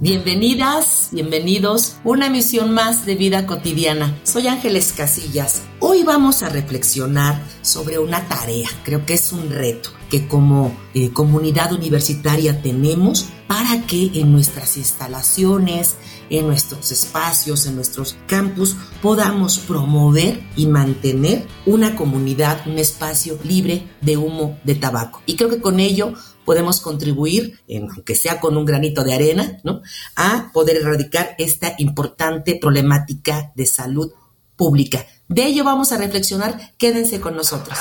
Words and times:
Bienvenidas, 0.00 1.08
bienvenidos, 1.10 1.96
una 2.04 2.28
emisión 2.28 2.72
más 2.72 3.04
de 3.04 3.16
vida 3.16 3.46
cotidiana. 3.46 4.16
Soy 4.22 4.46
Ángeles 4.46 4.94
Casillas. 4.96 5.62
Hoy 5.80 6.04
vamos 6.04 6.44
a 6.44 6.48
reflexionar 6.48 7.42
sobre 7.62 7.98
una 7.98 8.28
tarea, 8.28 8.68
creo 8.84 9.04
que 9.04 9.14
es 9.14 9.32
un 9.32 9.50
reto 9.50 9.97
que 10.10 10.26
como 10.26 10.76
eh, 10.94 11.10
comunidad 11.10 11.72
universitaria 11.72 12.62
tenemos 12.62 13.28
para 13.46 13.86
que 13.86 14.10
en 14.14 14.32
nuestras 14.32 14.76
instalaciones, 14.76 15.96
en 16.30 16.46
nuestros 16.46 16.92
espacios, 16.92 17.66
en 17.66 17.76
nuestros 17.76 18.16
campus, 18.26 18.76
podamos 19.00 19.58
promover 19.58 20.42
y 20.56 20.66
mantener 20.66 21.46
una 21.66 21.96
comunidad, 21.96 22.66
un 22.66 22.78
espacio 22.78 23.38
libre 23.44 23.88
de 24.00 24.16
humo 24.16 24.58
de 24.64 24.74
tabaco. 24.74 25.22
Y 25.26 25.36
creo 25.36 25.48
que 25.48 25.60
con 25.60 25.80
ello 25.80 26.12
podemos 26.44 26.80
contribuir, 26.80 27.60
aunque 27.70 28.14
sea 28.14 28.40
con 28.40 28.56
un 28.56 28.64
granito 28.64 29.04
de 29.04 29.14
arena, 29.14 29.58
¿no? 29.64 29.82
a 30.16 30.50
poder 30.52 30.76
erradicar 30.76 31.34
esta 31.38 31.74
importante 31.78 32.58
problemática 32.60 33.52
de 33.54 33.66
salud 33.66 34.12
pública. 34.56 35.06
De 35.28 35.44
ello 35.44 35.64
vamos 35.64 35.92
a 35.92 35.98
reflexionar. 35.98 36.74
Quédense 36.78 37.20
con 37.20 37.36
nosotros. 37.36 37.78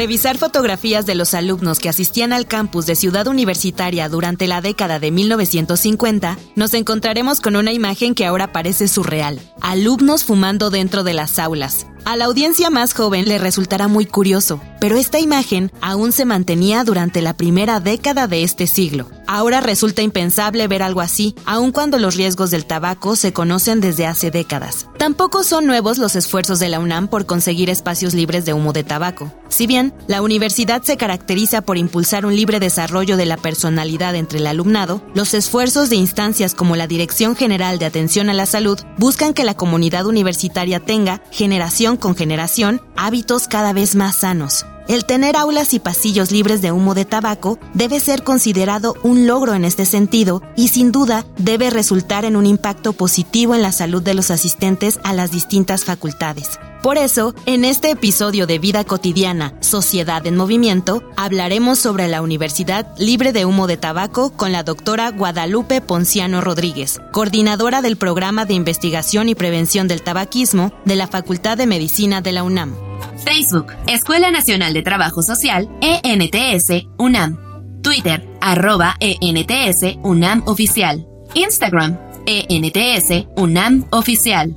Revisar 0.00 0.38
fotografías 0.38 1.04
de 1.04 1.14
los 1.14 1.34
alumnos 1.34 1.78
que 1.78 1.90
asistían 1.90 2.32
al 2.32 2.46
campus 2.46 2.86
de 2.86 2.96
Ciudad 2.96 3.26
Universitaria 3.26 4.08
durante 4.08 4.46
la 4.46 4.62
década 4.62 4.98
de 4.98 5.10
1950, 5.10 6.38
nos 6.56 6.72
encontraremos 6.72 7.42
con 7.42 7.54
una 7.54 7.70
imagen 7.74 8.14
que 8.14 8.24
ahora 8.24 8.50
parece 8.50 8.88
surreal. 8.88 9.38
Alumnos 9.60 10.24
fumando 10.24 10.70
dentro 10.70 11.04
de 11.04 11.12
las 11.12 11.38
aulas, 11.38 11.86
a 12.04 12.16
la 12.16 12.24
audiencia 12.24 12.70
más 12.70 12.94
joven 12.94 13.26
le 13.26 13.38
resultará 13.38 13.88
muy 13.88 14.06
curioso, 14.06 14.60
pero 14.80 14.96
esta 14.96 15.18
imagen 15.18 15.70
aún 15.80 16.12
se 16.12 16.24
mantenía 16.24 16.84
durante 16.84 17.22
la 17.22 17.34
primera 17.34 17.80
década 17.80 18.26
de 18.26 18.42
este 18.42 18.66
siglo. 18.66 19.08
Ahora 19.26 19.60
resulta 19.60 20.02
impensable 20.02 20.66
ver 20.66 20.82
algo 20.82 21.00
así, 21.00 21.36
aun 21.44 21.70
cuando 21.70 21.98
los 21.98 22.16
riesgos 22.16 22.50
del 22.50 22.66
tabaco 22.66 23.14
se 23.14 23.32
conocen 23.32 23.80
desde 23.80 24.06
hace 24.06 24.30
décadas. 24.30 24.88
Tampoco 24.98 25.44
son 25.44 25.66
nuevos 25.66 25.98
los 25.98 26.16
esfuerzos 26.16 26.58
de 26.58 26.68
la 26.68 26.80
UNAM 26.80 27.08
por 27.08 27.26
conseguir 27.26 27.70
espacios 27.70 28.12
libres 28.12 28.44
de 28.44 28.52
humo 28.52 28.72
de 28.72 28.82
tabaco. 28.82 29.32
Si 29.48 29.66
bien 29.66 29.92
la 30.08 30.22
universidad 30.22 30.82
se 30.82 30.96
caracteriza 30.96 31.62
por 31.62 31.76
impulsar 31.76 32.26
un 32.26 32.34
libre 32.34 32.60
desarrollo 32.60 33.16
de 33.16 33.26
la 33.26 33.36
personalidad 33.36 34.14
entre 34.14 34.38
el 34.38 34.46
alumnado, 34.46 35.02
los 35.14 35.34
esfuerzos 35.34 35.90
de 35.90 35.96
instancias 35.96 36.54
como 36.54 36.76
la 36.76 36.86
Dirección 36.86 37.36
General 37.36 37.78
de 37.78 37.86
Atención 37.86 38.30
a 38.30 38.34
la 38.34 38.46
Salud 38.46 38.80
buscan 38.96 39.34
que 39.34 39.44
la 39.44 39.54
comunidad 39.54 40.06
universitaria 40.06 40.80
tenga 40.80 41.22
generación 41.30 41.89
con 41.96 42.16
generación 42.16 42.80
hábitos 42.96 43.48
cada 43.48 43.72
vez 43.72 43.94
más 43.94 44.16
sanos. 44.16 44.66
El 44.88 45.04
tener 45.04 45.36
aulas 45.36 45.72
y 45.72 45.78
pasillos 45.78 46.32
libres 46.32 46.62
de 46.62 46.72
humo 46.72 46.94
de 46.94 47.04
tabaco 47.04 47.58
debe 47.74 48.00
ser 48.00 48.24
considerado 48.24 48.96
un 49.02 49.26
logro 49.26 49.54
en 49.54 49.64
este 49.64 49.86
sentido 49.86 50.42
y 50.56 50.68
sin 50.68 50.90
duda 50.90 51.24
debe 51.38 51.70
resultar 51.70 52.24
en 52.24 52.34
un 52.34 52.46
impacto 52.46 52.92
positivo 52.92 53.54
en 53.54 53.62
la 53.62 53.72
salud 53.72 54.02
de 54.02 54.14
los 54.14 54.30
asistentes 54.30 54.98
a 55.04 55.12
las 55.12 55.30
distintas 55.30 55.84
facultades. 55.84 56.58
Por 56.82 56.96
eso, 56.96 57.34
en 57.44 57.66
este 57.66 57.90
episodio 57.90 58.46
de 58.46 58.58
Vida 58.58 58.84
Cotidiana, 58.84 59.52
Sociedad 59.60 60.26
en 60.26 60.34
Movimiento, 60.34 61.02
hablaremos 61.14 61.78
sobre 61.78 62.08
la 62.08 62.22
Universidad 62.22 62.94
Libre 62.96 63.34
de 63.34 63.44
Humo 63.44 63.66
de 63.66 63.76
Tabaco 63.76 64.32
con 64.34 64.50
la 64.50 64.62
doctora 64.62 65.10
Guadalupe 65.10 65.82
Ponciano 65.82 66.40
Rodríguez, 66.40 66.98
coordinadora 67.12 67.82
del 67.82 67.98
Programa 67.98 68.46
de 68.46 68.54
Investigación 68.54 69.28
y 69.28 69.34
Prevención 69.34 69.88
del 69.88 70.00
Tabaquismo 70.00 70.72
de 70.86 70.96
la 70.96 71.06
Facultad 71.06 71.58
de 71.58 71.66
Medicina 71.66 72.22
de 72.22 72.32
la 72.32 72.44
UNAM. 72.44 72.74
Facebook, 73.24 73.74
Escuela 73.86 74.30
Nacional 74.30 74.72
de 74.72 74.82
Trabajo 74.82 75.22
Social, 75.22 75.68
ENTS, 75.82 76.86
UNAM. 76.96 77.82
Twitter, 77.82 78.26
arroba 78.40 78.96
ENTS, 79.00 79.98
UNAM 80.02 80.44
Oficial. 80.46 81.06
Instagram, 81.34 81.98
ENTS, 82.24 83.26
UNAM 83.36 83.84
Oficial. 83.90 84.56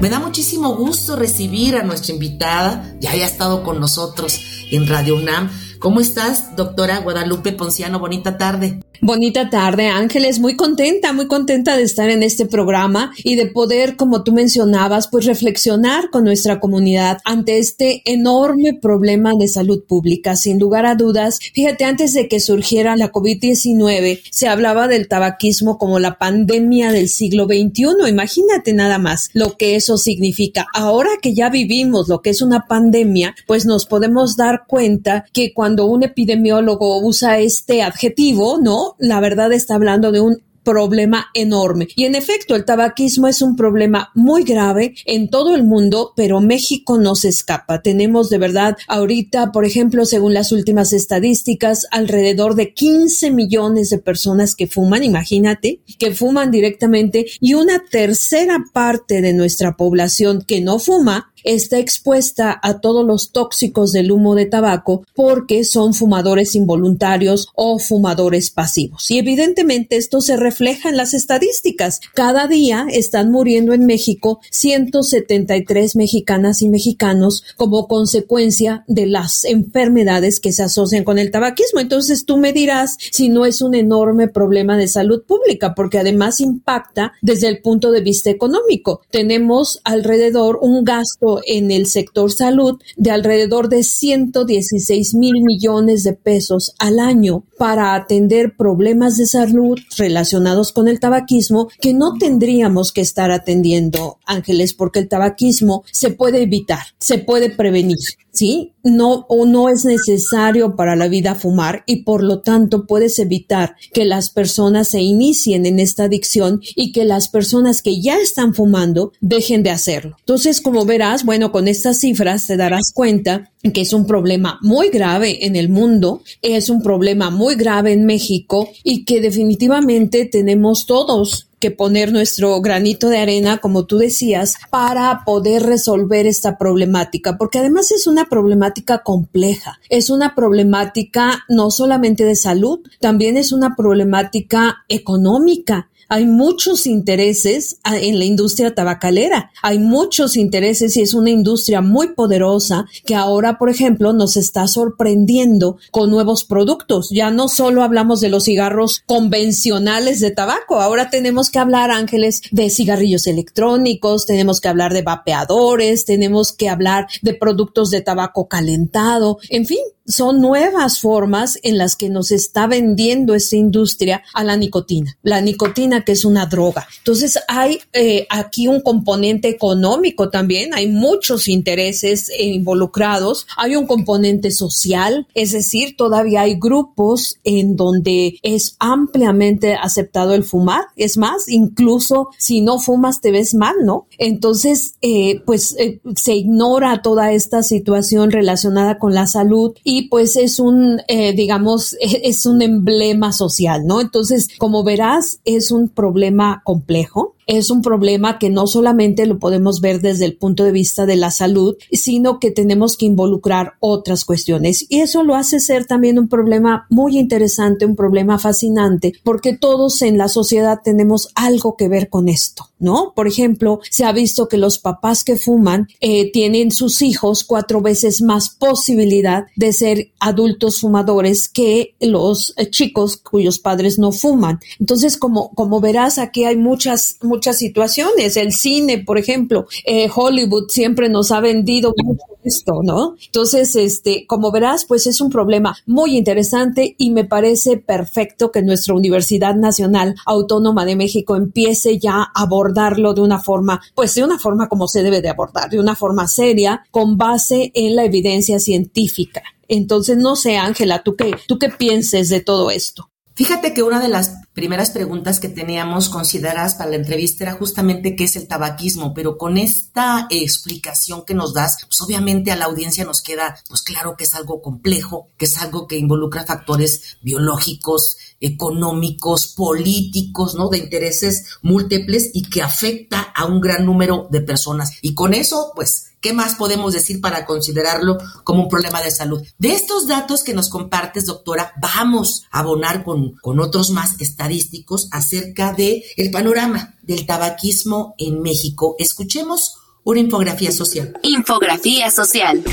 Me 0.00 0.08
da 0.08 0.20
muchísimo 0.20 0.76
gusto 0.76 1.16
recibir 1.16 1.74
a 1.74 1.82
nuestra 1.82 2.14
invitada, 2.14 2.94
ya 3.00 3.10
haya 3.10 3.26
estado 3.26 3.64
con 3.64 3.80
nosotros 3.80 4.40
en 4.70 4.86
Radio 4.86 5.16
UNAM. 5.16 5.50
¿Cómo 5.80 6.00
estás, 6.00 6.56
doctora 6.56 6.98
Guadalupe 6.98 7.52
Ponciano? 7.52 8.00
Bonita 8.00 8.36
tarde. 8.36 8.80
Bonita 9.00 9.48
tarde, 9.48 9.86
Ángeles. 9.86 10.40
Muy 10.40 10.56
contenta, 10.56 11.12
muy 11.12 11.28
contenta 11.28 11.76
de 11.76 11.84
estar 11.84 12.10
en 12.10 12.24
este 12.24 12.46
programa 12.46 13.12
y 13.22 13.36
de 13.36 13.46
poder, 13.46 13.94
como 13.94 14.24
tú 14.24 14.32
mencionabas, 14.32 15.06
pues 15.06 15.24
reflexionar 15.24 16.10
con 16.10 16.24
nuestra 16.24 16.58
comunidad 16.58 17.18
ante 17.24 17.58
este 17.58 18.02
enorme 18.06 18.74
problema 18.74 19.34
de 19.38 19.46
salud 19.46 19.84
pública. 19.86 20.34
Sin 20.34 20.58
lugar 20.58 20.84
a 20.84 20.96
dudas, 20.96 21.38
fíjate, 21.54 21.84
antes 21.84 22.12
de 22.12 22.26
que 22.26 22.40
surgiera 22.40 22.96
la 22.96 23.12
COVID-19, 23.12 24.20
se 24.32 24.48
hablaba 24.48 24.88
del 24.88 25.06
tabaquismo 25.06 25.78
como 25.78 26.00
la 26.00 26.18
pandemia 26.18 26.90
del 26.90 27.08
siglo 27.08 27.44
XXI. 27.44 28.08
Imagínate 28.08 28.72
nada 28.72 28.98
más 28.98 29.30
lo 29.32 29.56
que 29.56 29.76
eso 29.76 29.96
significa. 29.96 30.66
Ahora 30.74 31.10
que 31.22 31.34
ya 31.34 31.50
vivimos 31.50 32.08
lo 32.08 32.20
que 32.20 32.30
es 32.30 32.42
una 32.42 32.66
pandemia, 32.66 33.36
pues 33.46 33.64
nos 33.64 33.86
podemos 33.86 34.36
dar 34.36 34.64
cuenta 34.66 35.24
que 35.32 35.54
cuando 35.54 35.67
un 35.76 36.02
epidemiólogo 36.02 37.00
usa 37.00 37.38
este 37.38 37.82
adjetivo, 37.82 38.58
¿no? 38.60 38.96
la 38.98 39.20
verdad 39.20 39.52
está 39.52 39.74
hablando 39.74 40.12
de 40.12 40.20
un 40.20 40.42
problema 40.64 41.28
enorme. 41.32 41.88
Y 41.96 42.04
en 42.04 42.14
efecto, 42.14 42.54
el 42.54 42.66
tabaquismo 42.66 43.26
es 43.26 43.40
un 43.40 43.56
problema 43.56 44.10
muy 44.14 44.42
grave 44.42 44.94
en 45.06 45.30
todo 45.30 45.56
el 45.56 45.64
mundo, 45.64 46.12
pero 46.14 46.42
México 46.42 46.98
no 46.98 47.14
se 47.14 47.28
escapa. 47.28 47.80
Tenemos 47.80 48.28
de 48.28 48.36
verdad 48.36 48.76
ahorita, 48.86 49.50
por 49.50 49.64
ejemplo, 49.64 50.04
según 50.04 50.34
las 50.34 50.52
últimas 50.52 50.92
estadísticas, 50.92 51.86
alrededor 51.90 52.54
de 52.54 52.74
15 52.74 53.30
millones 53.30 53.88
de 53.88 53.96
personas 53.98 54.54
que 54.54 54.66
fuman, 54.66 55.04
imagínate, 55.04 55.80
que 55.98 56.10
fuman 56.12 56.50
directamente 56.50 57.24
y 57.40 57.54
una 57.54 57.82
tercera 57.90 58.58
parte 58.74 59.22
de 59.22 59.32
nuestra 59.32 59.74
población 59.74 60.44
que 60.46 60.60
no 60.60 60.78
fuma 60.78 61.32
está 61.44 61.78
expuesta 61.78 62.58
a 62.62 62.80
todos 62.80 63.06
los 63.06 63.32
tóxicos 63.32 63.92
del 63.92 64.10
humo 64.10 64.34
de 64.34 64.46
tabaco 64.46 65.04
porque 65.14 65.64
son 65.64 65.94
fumadores 65.94 66.54
involuntarios 66.54 67.48
o 67.54 67.78
fumadores 67.78 68.50
pasivos. 68.50 69.10
Y 69.10 69.18
evidentemente 69.18 69.96
esto 69.96 70.20
se 70.20 70.36
refleja 70.36 70.88
en 70.88 70.96
las 70.96 71.14
estadísticas. 71.14 72.00
Cada 72.14 72.46
día 72.46 72.86
están 72.90 73.30
muriendo 73.30 73.72
en 73.72 73.86
México 73.86 74.40
173 74.50 75.96
mexicanas 75.96 76.62
y 76.62 76.68
mexicanos 76.68 77.44
como 77.56 77.88
consecuencia 77.88 78.84
de 78.86 79.06
las 79.06 79.44
enfermedades 79.44 80.40
que 80.40 80.52
se 80.52 80.62
asocian 80.62 81.04
con 81.04 81.18
el 81.18 81.30
tabaquismo. 81.30 81.80
Entonces 81.80 82.24
tú 82.24 82.36
me 82.36 82.52
dirás 82.52 82.96
si 83.12 83.28
no 83.28 83.46
es 83.46 83.62
un 83.62 83.74
enorme 83.74 84.28
problema 84.28 84.76
de 84.76 84.88
salud 84.88 85.22
pública 85.24 85.74
porque 85.74 85.98
además 85.98 86.40
impacta 86.40 87.12
desde 87.22 87.48
el 87.48 87.60
punto 87.60 87.90
de 87.90 88.00
vista 88.00 88.30
económico. 88.30 89.02
Tenemos 89.10 89.80
alrededor 89.84 90.58
un 90.62 90.84
gasto 90.84 91.27
en 91.46 91.70
el 91.70 91.86
sector 91.86 92.32
salud 92.32 92.80
de 92.96 93.10
alrededor 93.10 93.68
de 93.68 93.82
116 93.82 95.14
mil 95.14 95.42
millones 95.42 96.04
de 96.04 96.14
pesos 96.14 96.74
al 96.78 96.98
año 96.98 97.44
para 97.58 97.94
atender 97.94 98.56
problemas 98.56 99.16
de 99.16 99.26
salud 99.26 99.78
relacionados 99.96 100.72
con 100.72 100.88
el 100.88 101.00
tabaquismo 101.00 101.68
que 101.80 101.94
no 101.94 102.14
tendríamos 102.18 102.92
que 102.92 103.00
estar 103.00 103.30
atendiendo, 103.30 104.18
Ángeles, 104.26 104.74
porque 104.74 105.00
el 105.00 105.08
tabaquismo 105.08 105.84
se 105.92 106.10
puede 106.10 106.42
evitar, 106.42 106.82
se 106.98 107.18
puede 107.18 107.50
prevenir. 107.50 107.98
¿sí? 108.38 108.74
No, 108.84 109.26
o 109.28 109.46
no 109.46 109.68
es 109.68 109.84
necesario 109.84 110.76
para 110.76 110.94
la 110.94 111.08
vida 111.08 111.34
fumar 111.34 111.82
y 111.86 112.04
por 112.04 112.22
lo 112.22 112.40
tanto 112.40 112.86
puedes 112.86 113.18
evitar 113.18 113.74
que 113.92 114.04
las 114.04 114.30
personas 114.30 114.88
se 114.88 115.00
inicien 115.00 115.66
en 115.66 115.80
esta 115.80 116.04
adicción 116.04 116.60
y 116.76 116.92
que 116.92 117.04
las 117.04 117.28
personas 117.28 117.82
que 117.82 118.00
ya 118.00 118.16
están 118.18 118.54
fumando 118.54 119.12
dejen 119.20 119.64
de 119.64 119.70
hacerlo. 119.70 120.16
Entonces, 120.20 120.60
como 120.60 120.84
verás, 120.84 121.17
bueno, 121.24 121.52
con 121.52 121.68
estas 121.68 122.00
cifras 122.00 122.46
te 122.46 122.56
darás 122.56 122.92
cuenta 122.94 123.50
que 123.74 123.80
es 123.80 123.92
un 123.92 124.06
problema 124.06 124.58
muy 124.62 124.88
grave 124.88 125.46
en 125.46 125.56
el 125.56 125.68
mundo, 125.68 126.22
es 126.42 126.70
un 126.70 126.82
problema 126.82 127.30
muy 127.30 127.54
grave 127.56 127.92
en 127.92 128.06
México 128.06 128.68
y 128.84 129.04
que 129.04 129.20
definitivamente 129.20 130.24
tenemos 130.24 130.86
todos 130.86 131.48
que 131.58 131.70
poner 131.70 132.12
nuestro 132.12 132.60
granito 132.60 133.08
de 133.08 133.18
arena, 133.18 133.58
como 133.58 133.84
tú 133.84 133.98
decías, 133.98 134.54
para 134.70 135.22
poder 135.24 135.64
resolver 135.64 136.26
esta 136.26 136.56
problemática, 136.56 137.36
porque 137.36 137.58
además 137.58 137.90
es 137.90 138.06
una 138.06 138.26
problemática 138.26 139.02
compleja, 139.02 139.80
es 139.88 140.10
una 140.10 140.34
problemática 140.34 141.44
no 141.48 141.70
solamente 141.70 142.24
de 142.24 142.36
salud, 142.36 142.80
también 143.00 143.36
es 143.36 143.52
una 143.52 143.74
problemática 143.76 144.84
económica 144.88 145.88
hay 146.08 146.26
muchos 146.26 146.86
intereses 146.86 147.78
ah, 147.84 147.98
en 147.98 148.18
la 148.18 148.24
industria 148.24 148.74
tabacalera, 148.74 149.50
hay 149.62 149.78
muchos 149.78 150.36
intereses 150.36 150.96
y 150.96 151.02
es 151.02 151.14
una 151.14 151.30
industria 151.30 151.80
muy 151.80 152.14
poderosa 152.14 152.86
que 153.04 153.14
ahora, 153.14 153.58
por 153.58 153.70
ejemplo, 153.70 154.12
nos 154.12 154.36
está 154.36 154.66
sorprendiendo 154.66 155.78
con 155.90 156.10
nuevos 156.10 156.44
productos. 156.44 157.10
Ya 157.10 157.30
no 157.30 157.48
solo 157.48 157.82
hablamos 157.82 158.20
de 158.20 158.30
los 158.30 158.44
cigarros 158.44 159.02
convencionales 159.06 160.20
de 160.20 160.30
tabaco, 160.30 160.80
ahora 160.80 161.10
tenemos 161.10 161.50
que 161.50 161.58
hablar, 161.58 161.90
Ángeles, 161.90 162.42
de 162.50 162.70
cigarrillos 162.70 163.26
electrónicos, 163.26 164.26
tenemos 164.26 164.60
que 164.60 164.68
hablar 164.68 164.92
de 164.92 165.02
vapeadores, 165.02 166.04
tenemos 166.04 166.52
que 166.52 166.68
hablar 166.68 167.06
de 167.22 167.34
productos 167.34 167.90
de 167.90 168.00
tabaco 168.00 168.48
calentado, 168.48 169.38
en 169.50 169.66
fin, 169.66 169.78
son 170.08 170.40
nuevas 170.40 171.00
formas 171.00 171.58
en 171.62 171.76
las 171.76 171.94
que 171.94 172.08
nos 172.08 172.30
está 172.30 172.66
vendiendo 172.66 173.34
esta 173.34 173.56
industria 173.56 174.22
a 174.32 174.42
la 174.42 174.56
nicotina. 174.56 175.18
La 175.22 175.42
nicotina 175.42 175.97
que 176.04 176.12
es 176.12 176.24
una 176.24 176.46
droga. 176.46 176.86
Entonces 176.98 177.38
hay 177.48 177.80
eh, 177.92 178.26
aquí 178.30 178.68
un 178.68 178.80
componente 178.80 179.48
económico 179.48 180.30
también, 180.30 180.74
hay 180.74 180.88
muchos 180.88 181.48
intereses 181.48 182.30
involucrados, 182.38 183.46
hay 183.56 183.76
un 183.76 183.86
componente 183.86 184.50
social, 184.50 185.26
es 185.34 185.52
decir, 185.52 185.96
todavía 185.96 186.42
hay 186.42 186.58
grupos 186.58 187.38
en 187.44 187.76
donde 187.76 188.38
es 188.42 188.76
ampliamente 188.78 189.74
aceptado 189.74 190.34
el 190.34 190.44
fumar. 190.44 190.82
Es 190.96 191.16
más, 191.16 191.48
incluso 191.48 192.28
si 192.38 192.60
no 192.60 192.78
fumas 192.78 193.20
te 193.20 193.30
ves 193.30 193.54
mal, 193.54 193.74
¿no? 193.84 194.06
Entonces, 194.18 194.94
eh, 195.02 195.40
pues 195.46 195.74
eh, 195.78 196.00
se 196.16 196.34
ignora 196.34 197.02
toda 197.02 197.32
esta 197.32 197.62
situación 197.62 198.30
relacionada 198.30 198.98
con 198.98 199.14
la 199.14 199.26
salud 199.26 199.74
y 199.84 200.08
pues 200.08 200.36
es 200.36 200.58
un, 200.58 201.00
eh, 201.08 201.32
digamos, 201.34 201.96
es 202.00 202.46
un 202.46 202.62
emblema 202.62 203.32
social, 203.32 203.86
¿no? 203.86 204.00
Entonces, 204.00 204.48
como 204.58 204.84
verás, 204.84 205.40
es 205.44 205.70
un 205.70 205.87
problema 205.88 206.60
complejo 206.64 207.34
es 207.48 207.70
un 207.70 207.82
problema 207.82 208.38
que 208.38 208.50
no 208.50 208.66
solamente 208.66 209.26
lo 209.26 209.38
podemos 209.38 209.80
ver 209.80 210.00
desde 210.00 210.26
el 210.26 210.36
punto 210.36 210.64
de 210.64 210.70
vista 210.70 211.06
de 211.06 211.16
la 211.16 211.30
salud, 211.30 211.76
sino 211.90 212.38
que 212.38 212.50
tenemos 212.50 212.96
que 212.96 213.06
involucrar 213.06 213.72
otras 213.80 214.24
cuestiones. 214.24 214.86
Y 214.88 215.00
eso 215.00 215.24
lo 215.24 215.34
hace 215.34 215.58
ser 215.58 215.86
también 215.86 216.18
un 216.18 216.28
problema 216.28 216.86
muy 216.90 217.18
interesante, 217.18 217.86
un 217.86 217.96
problema 217.96 218.38
fascinante, 218.38 219.14
porque 219.24 219.56
todos 219.56 220.02
en 220.02 220.18
la 220.18 220.28
sociedad 220.28 220.80
tenemos 220.84 221.30
algo 221.34 221.74
que 221.76 221.88
ver 221.88 222.10
con 222.10 222.28
esto, 222.28 222.68
¿no? 222.78 223.12
Por 223.16 223.26
ejemplo, 223.26 223.80
se 223.90 224.04
ha 224.04 224.12
visto 224.12 224.46
que 224.46 224.58
los 224.58 224.78
papás 224.78 225.24
que 225.24 225.36
fuman 225.36 225.88
eh, 226.00 226.30
tienen 226.30 226.70
sus 226.70 227.00
hijos 227.00 227.44
cuatro 227.44 227.80
veces 227.80 228.20
más 228.20 228.50
posibilidad 228.50 229.46
de 229.56 229.72
ser 229.72 230.10
adultos 230.20 230.80
fumadores 230.80 231.48
que 231.48 231.94
los 231.98 232.54
chicos 232.70 233.16
cuyos 233.16 233.58
padres 233.58 233.98
no 233.98 234.12
fuman. 234.12 234.60
Entonces, 234.78 235.16
como, 235.16 235.50
como 235.54 235.80
verás, 235.80 236.18
aquí 236.18 236.44
hay 236.44 236.56
muchas 236.56 237.16
muchas 237.38 237.58
situaciones. 237.58 238.36
El 238.36 238.52
cine, 238.52 238.98
por 238.98 239.16
ejemplo, 239.16 239.66
eh, 239.86 240.10
Hollywood 240.12 240.68
siempre 240.70 241.08
nos 241.08 241.30
ha 241.30 241.38
vendido 241.38 241.94
mucho 241.96 242.24
esto, 242.42 242.80
¿no? 242.82 243.14
Entonces, 243.24 243.76
este, 243.76 244.26
como 244.26 244.50
verás, 244.50 244.84
pues 244.86 245.06
es 245.06 245.20
un 245.20 245.30
problema 245.30 245.76
muy 245.86 246.16
interesante 246.16 246.96
y 246.98 247.12
me 247.12 247.24
parece 247.24 247.76
perfecto 247.76 248.50
que 248.50 248.62
nuestra 248.62 248.94
Universidad 248.94 249.54
Nacional 249.54 250.16
Autónoma 250.26 250.84
de 250.84 250.96
México 250.96 251.36
empiece 251.36 251.98
ya 251.98 252.14
a 252.14 252.32
abordarlo 252.34 253.14
de 253.14 253.20
una 253.20 253.38
forma, 253.38 253.80
pues 253.94 254.16
de 254.16 254.24
una 254.24 254.40
forma 254.40 254.68
como 254.68 254.88
se 254.88 255.04
debe 255.04 255.22
de 255.22 255.28
abordar, 255.28 255.70
de 255.70 255.78
una 255.78 255.94
forma 255.94 256.26
seria, 256.26 256.84
con 256.90 257.16
base 257.16 257.70
en 257.72 257.94
la 257.94 258.04
evidencia 258.04 258.58
científica. 258.58 259.44
Entonces, 259.68 260.16
no 260.16 260.34
sé, 260.34 260.56
Ángela, 260.56 261.04
¿tú 261.04 261.14
qué, 261.14 261.36
tú 261.46 261.56
qué 261.56 261.68
pienses 261.68 262.30
de 262.30 262.40
todo 262.40 262.72
esto? 262.72 263.10
Fíjate 263.38 263.72
que 263.72 263.84
una 263.84 264.00
de 264.00 264.08
las 264.08 264.32
primeras 264.52 264.90
preguntas 264.90 265.38
que 265.38 265.48
teníamos 265.48 266.08
consideradas 266.08 266.74
para 266.74 266.90
la 266.90 266.96
entrevista 266.96 267.44
era 267.44 267.52
justamente 267.52 268.16
qué 268.16 268.24
es 268.24 268.34
el 268.34 268.48
tabaquismo, 268.48 269.14
pero 269.14 269.38
con 269.38 269.56
esta 269.56 270.26
explicación 270.28 271.24
que 271.24 271.34
nos 271.34 271.54
das, 271.54 271.78
pues 271.86 272.00
obviamente 272.00 272.50
a 272.50 272.56
la 272.56 272.64
audiencia 272.64 273.04
nos 273.04 273.22
queda 273.22 273.56
pues 273.68 273.82
claro 273.82 274.16
que 274.16 274.24
es 274.24 274.34
algo 274.34 274.60
complejo, 274.60 275.28
que 275.38 275.44
es 275.44 275.56
algo 275.58 275.86
que 275.86 275.96
involucra 275.96 276.46
factores 276.46 277.18
biológicos, 277.22 278.16
económicos, 278.40 279.46
políticos, 279.46 280.56
¿no? 280.56 280.68
De 280.68 280.78
intereses 280.78 281.44
múltiples 281.62 282.32
y 282.34 282.50
que 282.50 282.62
afecta 282.62 283.20
a 283.20 283.44
un 283.44 283.60
gran 283.60 283.86
número 283.86 284.26
de 284.32 284.40
personas. 284.40 284.94
Y 285.00 285.14
con 285.14 285.32
eso, 285.32 285.70
pues, 285.76 286.07
¿Qué 286.20 286.32
más 286.32 286.56
podemos 286.56 286.94
decir 286.94 287.20
para 287.20 287.46
considerarlo 287.46 288.18
como 288.42 288.64
un 288.64 288.68
problema 288.68 289.00
de 289.00 289.10
salud? 289.12 289.40
De 289.58 289.72
estos 289.72 290.08
datos 290.08 290.42
que 290.42 290.52
nos 290.52 290.68
compartes, 290.68 291.26
doctora, 291.26 291.72
vamos 291.80 292.42
a 292.50 292.60
abonar 292.60 293.04
con, 293.04 293.34
con 293.36 293.60
otros 293.60 293.90
más 293.90 294.20
estadísticos 294.20 295.08
acerca 295.12 295.72
de 295.72 296.04
el 296.16 296.30
panorama 296.32 296.96
del 297.02 297.24
tabaquismo 297.24 298.14
en 298.18 298.42
México. 298.42 298.96
Escuchemos 298.98 299.76
una 300.02 300.18
infografía 300.18 300.72
social. 300.72 301.16
Infografía 301.22 302.10
social. 302.10 302.64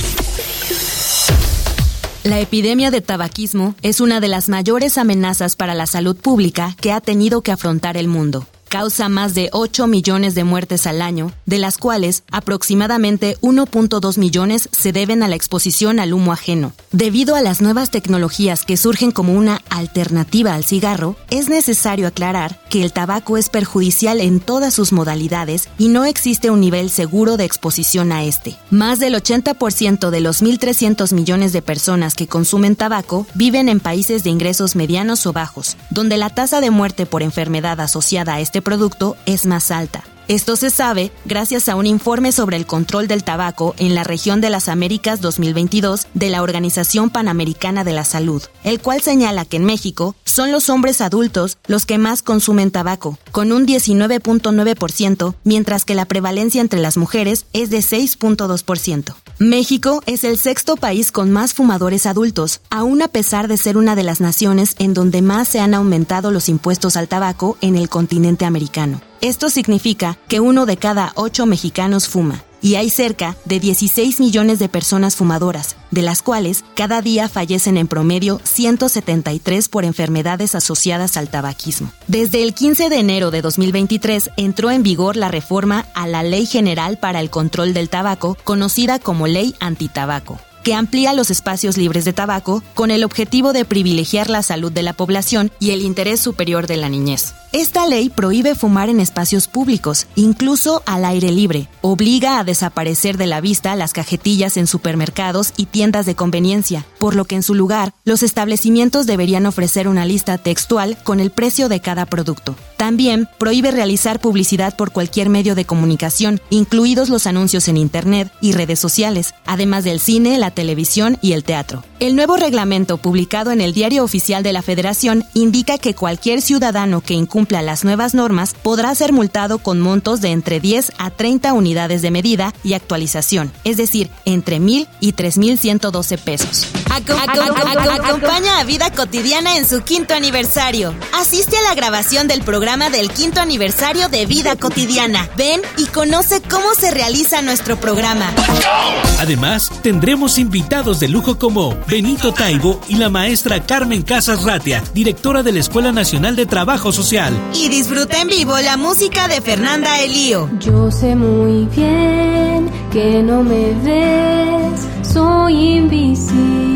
La 2.24 2.40
epidemia 2.40 2.90
de 2.90 3.02
tabaquismo 3.02 3.76
es 3.84 4.00
una 4.00 4.20
de 4.20 4.28
las 4.28 4.50
mayores 4.50 4.98
amenazas 4.98 5.56
para 5.56 5.76
la 5.76 5.86
salud 5.86 6.16
pública 6.16 6.76
que 6.82 6.92
ha 6.92 7.00
tenido 7.00 7.42
que 7.42 7.52
afrontar 7.52 7.98
el 7.98 8.08
mundo 8.08 8.48
causa 8.70 9.10
más 9.10 9.34
de 9.34 9.50
8 9.52 9.88
millones 9.88 10.36
de 10.36 10.44
muertes 10.44 10.88
al 10.88 11.02
año, 11.02 11.32
de 11.46 11.60
las 11.60 11.78
cuales 11.78 12.24
aproximadamente 12.32 13.38
1.2 13.42 14.18
millones 14.18 14.70
se 14.72 14.92
deben 14.92 15.24
a 15.24 15.28
la 15.28 15.36
exposición 15.36 16.00
al 16.00 16.14
humo 16.14 16.34
ajeno. 16.34 16.74
Debido 16.92 17.36
a 17.36 17.42
las 17.42 17.62
nuevas 17.62 17.92
tecnologías 17.92 18.66
que 18.66 18.78
surgen 18.78 19.12
como 19.12 19.34
una 19.34 19.62
alternativa 19.70 20.54
al 20.54 20.64
cigarro, 20.64 21.16
es 21.30 21.50
necesario 21.50 22.08
aclarar 22.08 22.60
que 22.70 22.84
el 22.84 22.92
tabaco 22.92 23.38
es 23.38 23.50
perjudicial 23.50 24.22
en 24.22 24.40
todas 24.40 24.74
sus 24.74 24.92
modalidades 24.92 25.70
y 25.78 25.88
no 25.88 26.06
existe 26.06 26.50
un 26.50 26.60
nivel 26.60 26.90
seguro 26.90 27.38
de 27.38 27.46
exposición 27.46 28.12
a 28.12 28.24
este. 28.24 28.56
Más 28.72 29.00
del 29.00 29.16
80% 29.16 30.10
de 30.10 30.20
los 30.22 30.44
1.300 30.44 31.14
millones 31.14 31.54
de 31.54 31.62
personas 31.62 32.16
que 32.16 32.28
consumen 32.28 32.76
tabaco 32.76 33.28
viven 33.34 33.70
en 33.70 33.80
países 33.80 34.24
de 34.24 34.30
ingresos 34.30 34.76
medianos 34.76 35.26
o 35.26 35.34
bajos, 35.34 35.78
donde 35.90 36.18
la 36.18 36.30
tasa 36.30 36.62
de 36.62 36.72
muerte 36.72 37.06
por 37.06 37.24
enfermedad 37.24 37.80
asociada 37.80 38.36
a 38.36 38.40
este 38.40 38.55
producto 38.62 39.18
es 39.25 39.46
más 39.46 39.72
alta. 39.72 40.04
Esto 40.27 40.56
se 40.56 40.72
sabe 40.72 41.12
gracias 41.25 41.69
a 41.69 41.75
un 41.75 41.86
informe 41.86 42.31
sobre 42.31 42.57
el 42.57 42.66
control 42.66 43.07
del 43.07 43.24
tabaco 43.24 43.75
en 43.77 43.94
la 43.94 44.04
región 44.04 44.42
de 44.42 44.50
las 44.50 44.69
Américas 44.69 45.22
2022 45.22 46.07
de 46.16 46.30
la 46.31 46.42
Organización 46.42 47.12
Panamericana 47.12 47.83
de 47.83 47.94
la 47.94 48.04
Salud, 48.06 48.42
el 48.63 48.80
cual 48.80 49.01
señala 49.01 49.45
que 49.45 49.57
en 49.57 49.66
México 49.66 50.16
son 50.24 50.51
los 50.51 50.69
hombres 50.69 51.00
adultos 51.00 51.60
los 51.68 51.86
que 51.86 52.00
más 52.00 52.24
consumen 52.24 52.72
tabaco, 52.72 53.19
con 53.31 53.51
un 53.51 53.68
19.9%, 53.68 55.36
mientras 55.44 55.86
que 55.86 55.94
la 55.94 56.06
prevalencia 56.06 56.62
entre 56.62 56.80
las 56.80 56.98
mujeres 56.98 57.46
es 57.53 57.70
de 57.70 57.77
6.2%. 57.77 59.13
México 59.38 60.01
es 60.08 60.24
el 60.24 60.39
sexto 60.39 60.75
país 60.75 61.12
con 61.12 61.29
más 61.29 61.53
fumadores 61.53 62.08
adultos, 62.08 62.62
aún 62.72 63.03
a 63.03 63.10
pesar 63.10 63.48
de 63.48 63.58
ser 63.58 63.77
una 63.77 63.96
de 63.96 64.03
las 64.03 64.22
naciones 64.22 64.75
en 64.79 64.96
donde 64.96 65.22
más 65.22 65.48
se 65.48 65.60
han 65.60 65.75
aumentado 65.75 66.32
los 66.32 66.50
impuestos 66.50 66.98
al 66.98 67.08
tabaco 67.08 67.58
en 67.62 67.75
el 67.75 67.89
continente 67.89 68.46
americano. 68.46 69.01
Esto 69.25 69.50
significa 69.50 70.20
que 70.27 70.39
uno 70.39 70.67
de 70.67 70.77
cada 70.77 71.12
ocho 71.15 71.48
mexicanos 71.48 72.08
fuma 72.08 72.44
y 72.62 72.75
hay 72.75 72.91
cerca 72.91 73.36
de 73.46 73.60
16 73.60 74.20
millones 74.20 74.60
de 74.60 74.70
personas 74.70 75.15
fumadoras, 75.15 75.77
de 75.89 76.03
las 76.03 76.22
cuales 76.22 76.63
cada 76.75 77.01
día 77.01 77.27
fallecen 77.27 77.77
en 77.77 77.88
promedio 77.88 78.39
173 78.44 79.67
por 79.67 79.84
enfermedades 79.84 80.53
asociadas 80.53 81.17
al 81.17 81.29
tabaquismo. 81.29 81.91
Desde 82.05 82.44
el 82.44 82.53
15 82.53 82.89
de 82.89 83.00
enero 83.00 83.32
de 83.32 83.41
2023 83.41 84.29
entró 84.38 84.70
en 84.70 84.84
vigor 84.84 85.15
la 85.15 85.29
reforma 85.29 85.88
a 85.96 86.05
la 86.05 86.22
Ley 86.22 86.46
General 86.46 87.00
para 87.00 87.20
el 87.20 87.32
Control 87.32 87.74
del 87.74 87.89
Tabaco, 87.89 88.38
conocida 88.44 89.00
como 89.00 89.25
Ley 89.25 89.55
Antitabaco 89.60 90.39
que 90.65 90.74
amplía 90.74 91.13
los 91.13 91.29
espacios 91.29 91.77
libres 91.77 92.05
de 92.05 92.13
tabaco 92.13 92.63
con 92.74 92.89
el 92.89 93.03
objetivo 93.03 93.53
de 93.53 93.65
privilegiar 93.65 94.32
la 94.32 94.41
salud 94.41 94.72
de 94.72 94.82
la 94.82 94.94
población 94.94 95.51
y 95.60 95.70
el 95.70 95.84
interés 95.84 96.20
superior 96.20 96.65
de 96.65 96.77
la 96.77 96.89
niñez. 96.89 97.36
Esta 97.56 97.88
ley 97.88 98.10
prohíbe 98.10 98.54
fumar 98.54 98.90
en 98.90 99.00
espacios 99.00 99.48
públicos, 99.48 100.08
incluso 100.16 100.84
al 100.86 101.06
aire 101.06 101.32
libre. 101.32 101.70
Obliga 101.80 102.38
a 102.38 102.44
desaparecer 102.44 103.16
de 103.16 103.28
la 103.28 103.40
vista 103.40 103.78
las 103.78 103.94
cajetillas 103.94 104.58
en 104.58 104.68
supermercados 104.68 105.54
y 105.56 105.68
tiendas 105.68 106.06
de 106.06 106.16
conveniencia, 106.16 106.86
por 107.00 107.16
lo 107.16 107.24
que 107.24 107.36
en 107.36 107.44
su 107.44 107.56
lugar, 107.56 107.94
los 108.04 108.24
establecimientos 108.24 109.06
deberían 109.06 109.46
ofrecer 109.46 109.88
una 109.88 110.04
lista 110.04 110.38
textual 110.38 110.98
con 111.06 111.22
el 111.22 111.32
precio 111.32 111.70
de 111.70 111.80
cada 111.80 112.06
producto. 112.06 112.58
También 112.76 113.30
prohíbe 113.38 113.72
realizar 113.72 114.20
publicidad 114.20 114.76
por 114.76 114.92
cualquier 114.92 115.30
medio 115.30 115.56
de 115.56 115.64
comunicación, 115.64 116.42
incluidos 116.50 117.08
los 117.08 117.26
anuncios 117.26 117.70
en 117.70 117.78
Internet 117.78 118.34
y 118.42 118.52
redes 118.52 118.80
sociales, 118.80 119.34
además 119.46 119.86
del 119.86 120.02
cine, 120.02 120.38
la 120.40 120.52
televisión 120.52 121.18
y 121.22 121.32
el 121.32 121.46
teatro. 121.46 121.86
El 122.02 122.18
nuevo 122.18 122.36
reglamento 122.36 122.98
publicado 122.98 123.52
en 123.52 123.62
el 123.62 123.74
Diario 123.74 124.04
Oficial 124.04 124.44
de 124.44 124.52
la 124.52 124.62
Federación 124.62 125.24
indica 125.34 125.78
que 125.78 125.96
cualquier 125.96 126.42
ciudadano 126.42 127.00
que 127.00 127.14
incumple 127.14 127.45
cumpla 127.46 127.62
las 127.62 127.84
nuevas 127.84 128.16
normas 128.16 128.56
podrá 128.60 128.96
ser 128.96 129.14
multado 129.14 129.60
con 129.60 129.80
montos 129.80 130.20
de 130.20 130.32
entre 130.32 130.60
10 130.60 130.94
a 130.98 131.12
30 131.12 131.54
unidades 131.54 132.02
de 132.02 132.10
medida 132.10 132.56
y 132.64 132.74
actualización, 132.74 133.52
es 133.64 133.78
decir, 133.78 134.10
entre 134.25 134.58
1.000 134.58 134.88
y 135.00 135.14
3.112 135.14 136.18
pesos. 136.18 136.66
Acompaña 136.90 138.60
a 138.60 138.64
Vida 138.64 138.92
Cotidiana 138.92 139.58
en 139.58 139.68
su 139.68 139.84
quinto 139.84 140.16
aniversario. 140.16 140.96
Asiste 141.14 141.56
a 141.56 141.62
la 141.62 141.75
grabación 141.75 142.28
del 142.28 142.42
programa 142.42 142.90
del 142.90 143.12
quinto 143.12 143.42
aniversario 143.42 144.10
de 144.10 144.25
Vida 144.25 144.56
Cotidiana. 144.56 145.30
Ven 145.38 145.62
y 145.78 145.86
conoce 145.86 146.42
cómo 146.42 146.74
se 146.74 146.90
realiza 146.90 147.44
nuestro 147.44 147.80
programa. 147.80 148.34
Además, 149.20 149.72
tendremos 149.84 150.40
invitados 150.40 151.00
de 151.00 151.10
lujo 151.10 151.38
como 151.38 151.78
Benito 151.86 152.34
Taibo 152.34 152.82
y 152.88 152.96
la 152.96 153.10
maestra 153.10 153.64
Carmen 153.64 154.02
Casas 154.02 154.44
Ratia, 154.44 154.84
directora 154.96 155.44
de 155.44 155.52
la 155.52 155.60
Escuela 155.60 155.92
Nacional 155.92 156.36
de 156.36 156.48
Trabajo 156.48 156.92
Social. 156.92 157.35
Y 157.54 157.70
disfruta 157.70 158.22
en 158.22 158.27
vivo 158.27 158.58
la 158.60 158.77
música 158.77 159.27
de 159.27 159.42
Fernanda 159.42 160.00
Elío. 160.00 160.50
Yo 160.60 160.92
sé 160.92 161.15
muy 161.15 161.65
bien 161.65 162.70
que 162.92 163.22
no 163.24 163.44
me 163.44 163.74
ves, 163.84 164.82
soy 165.13 165.77
invisible. 165.77 166.75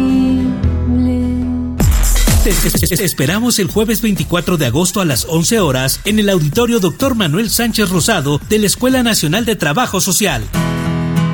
Te 2.43 3.03
esperamos 3.03 3.59
el 3.59 3.67
jueves 3.67 4.01
24 4.01 4.57
de 4.57 4.65
agosto 4.65 5.01
a 5.01 5.05
las 5.05 5.25
11 5.25 5.59
horas 5.59 5.99
en 6.05 6.19
el 6.19 6.29
auditorio 6.29 6.79
Dr. 6.79 7.15
Manuel 7.15 7.49
Sánchez 7.49 7.89
Rosado 7.89 8.39
de 8.49 8.59
la 8.59 8.67
Escuela 8.67 9.03
Nacional 9.03 9.45
de 9.45 9.55
Trabajo 9.55 9.99
Social. 10.01 10.43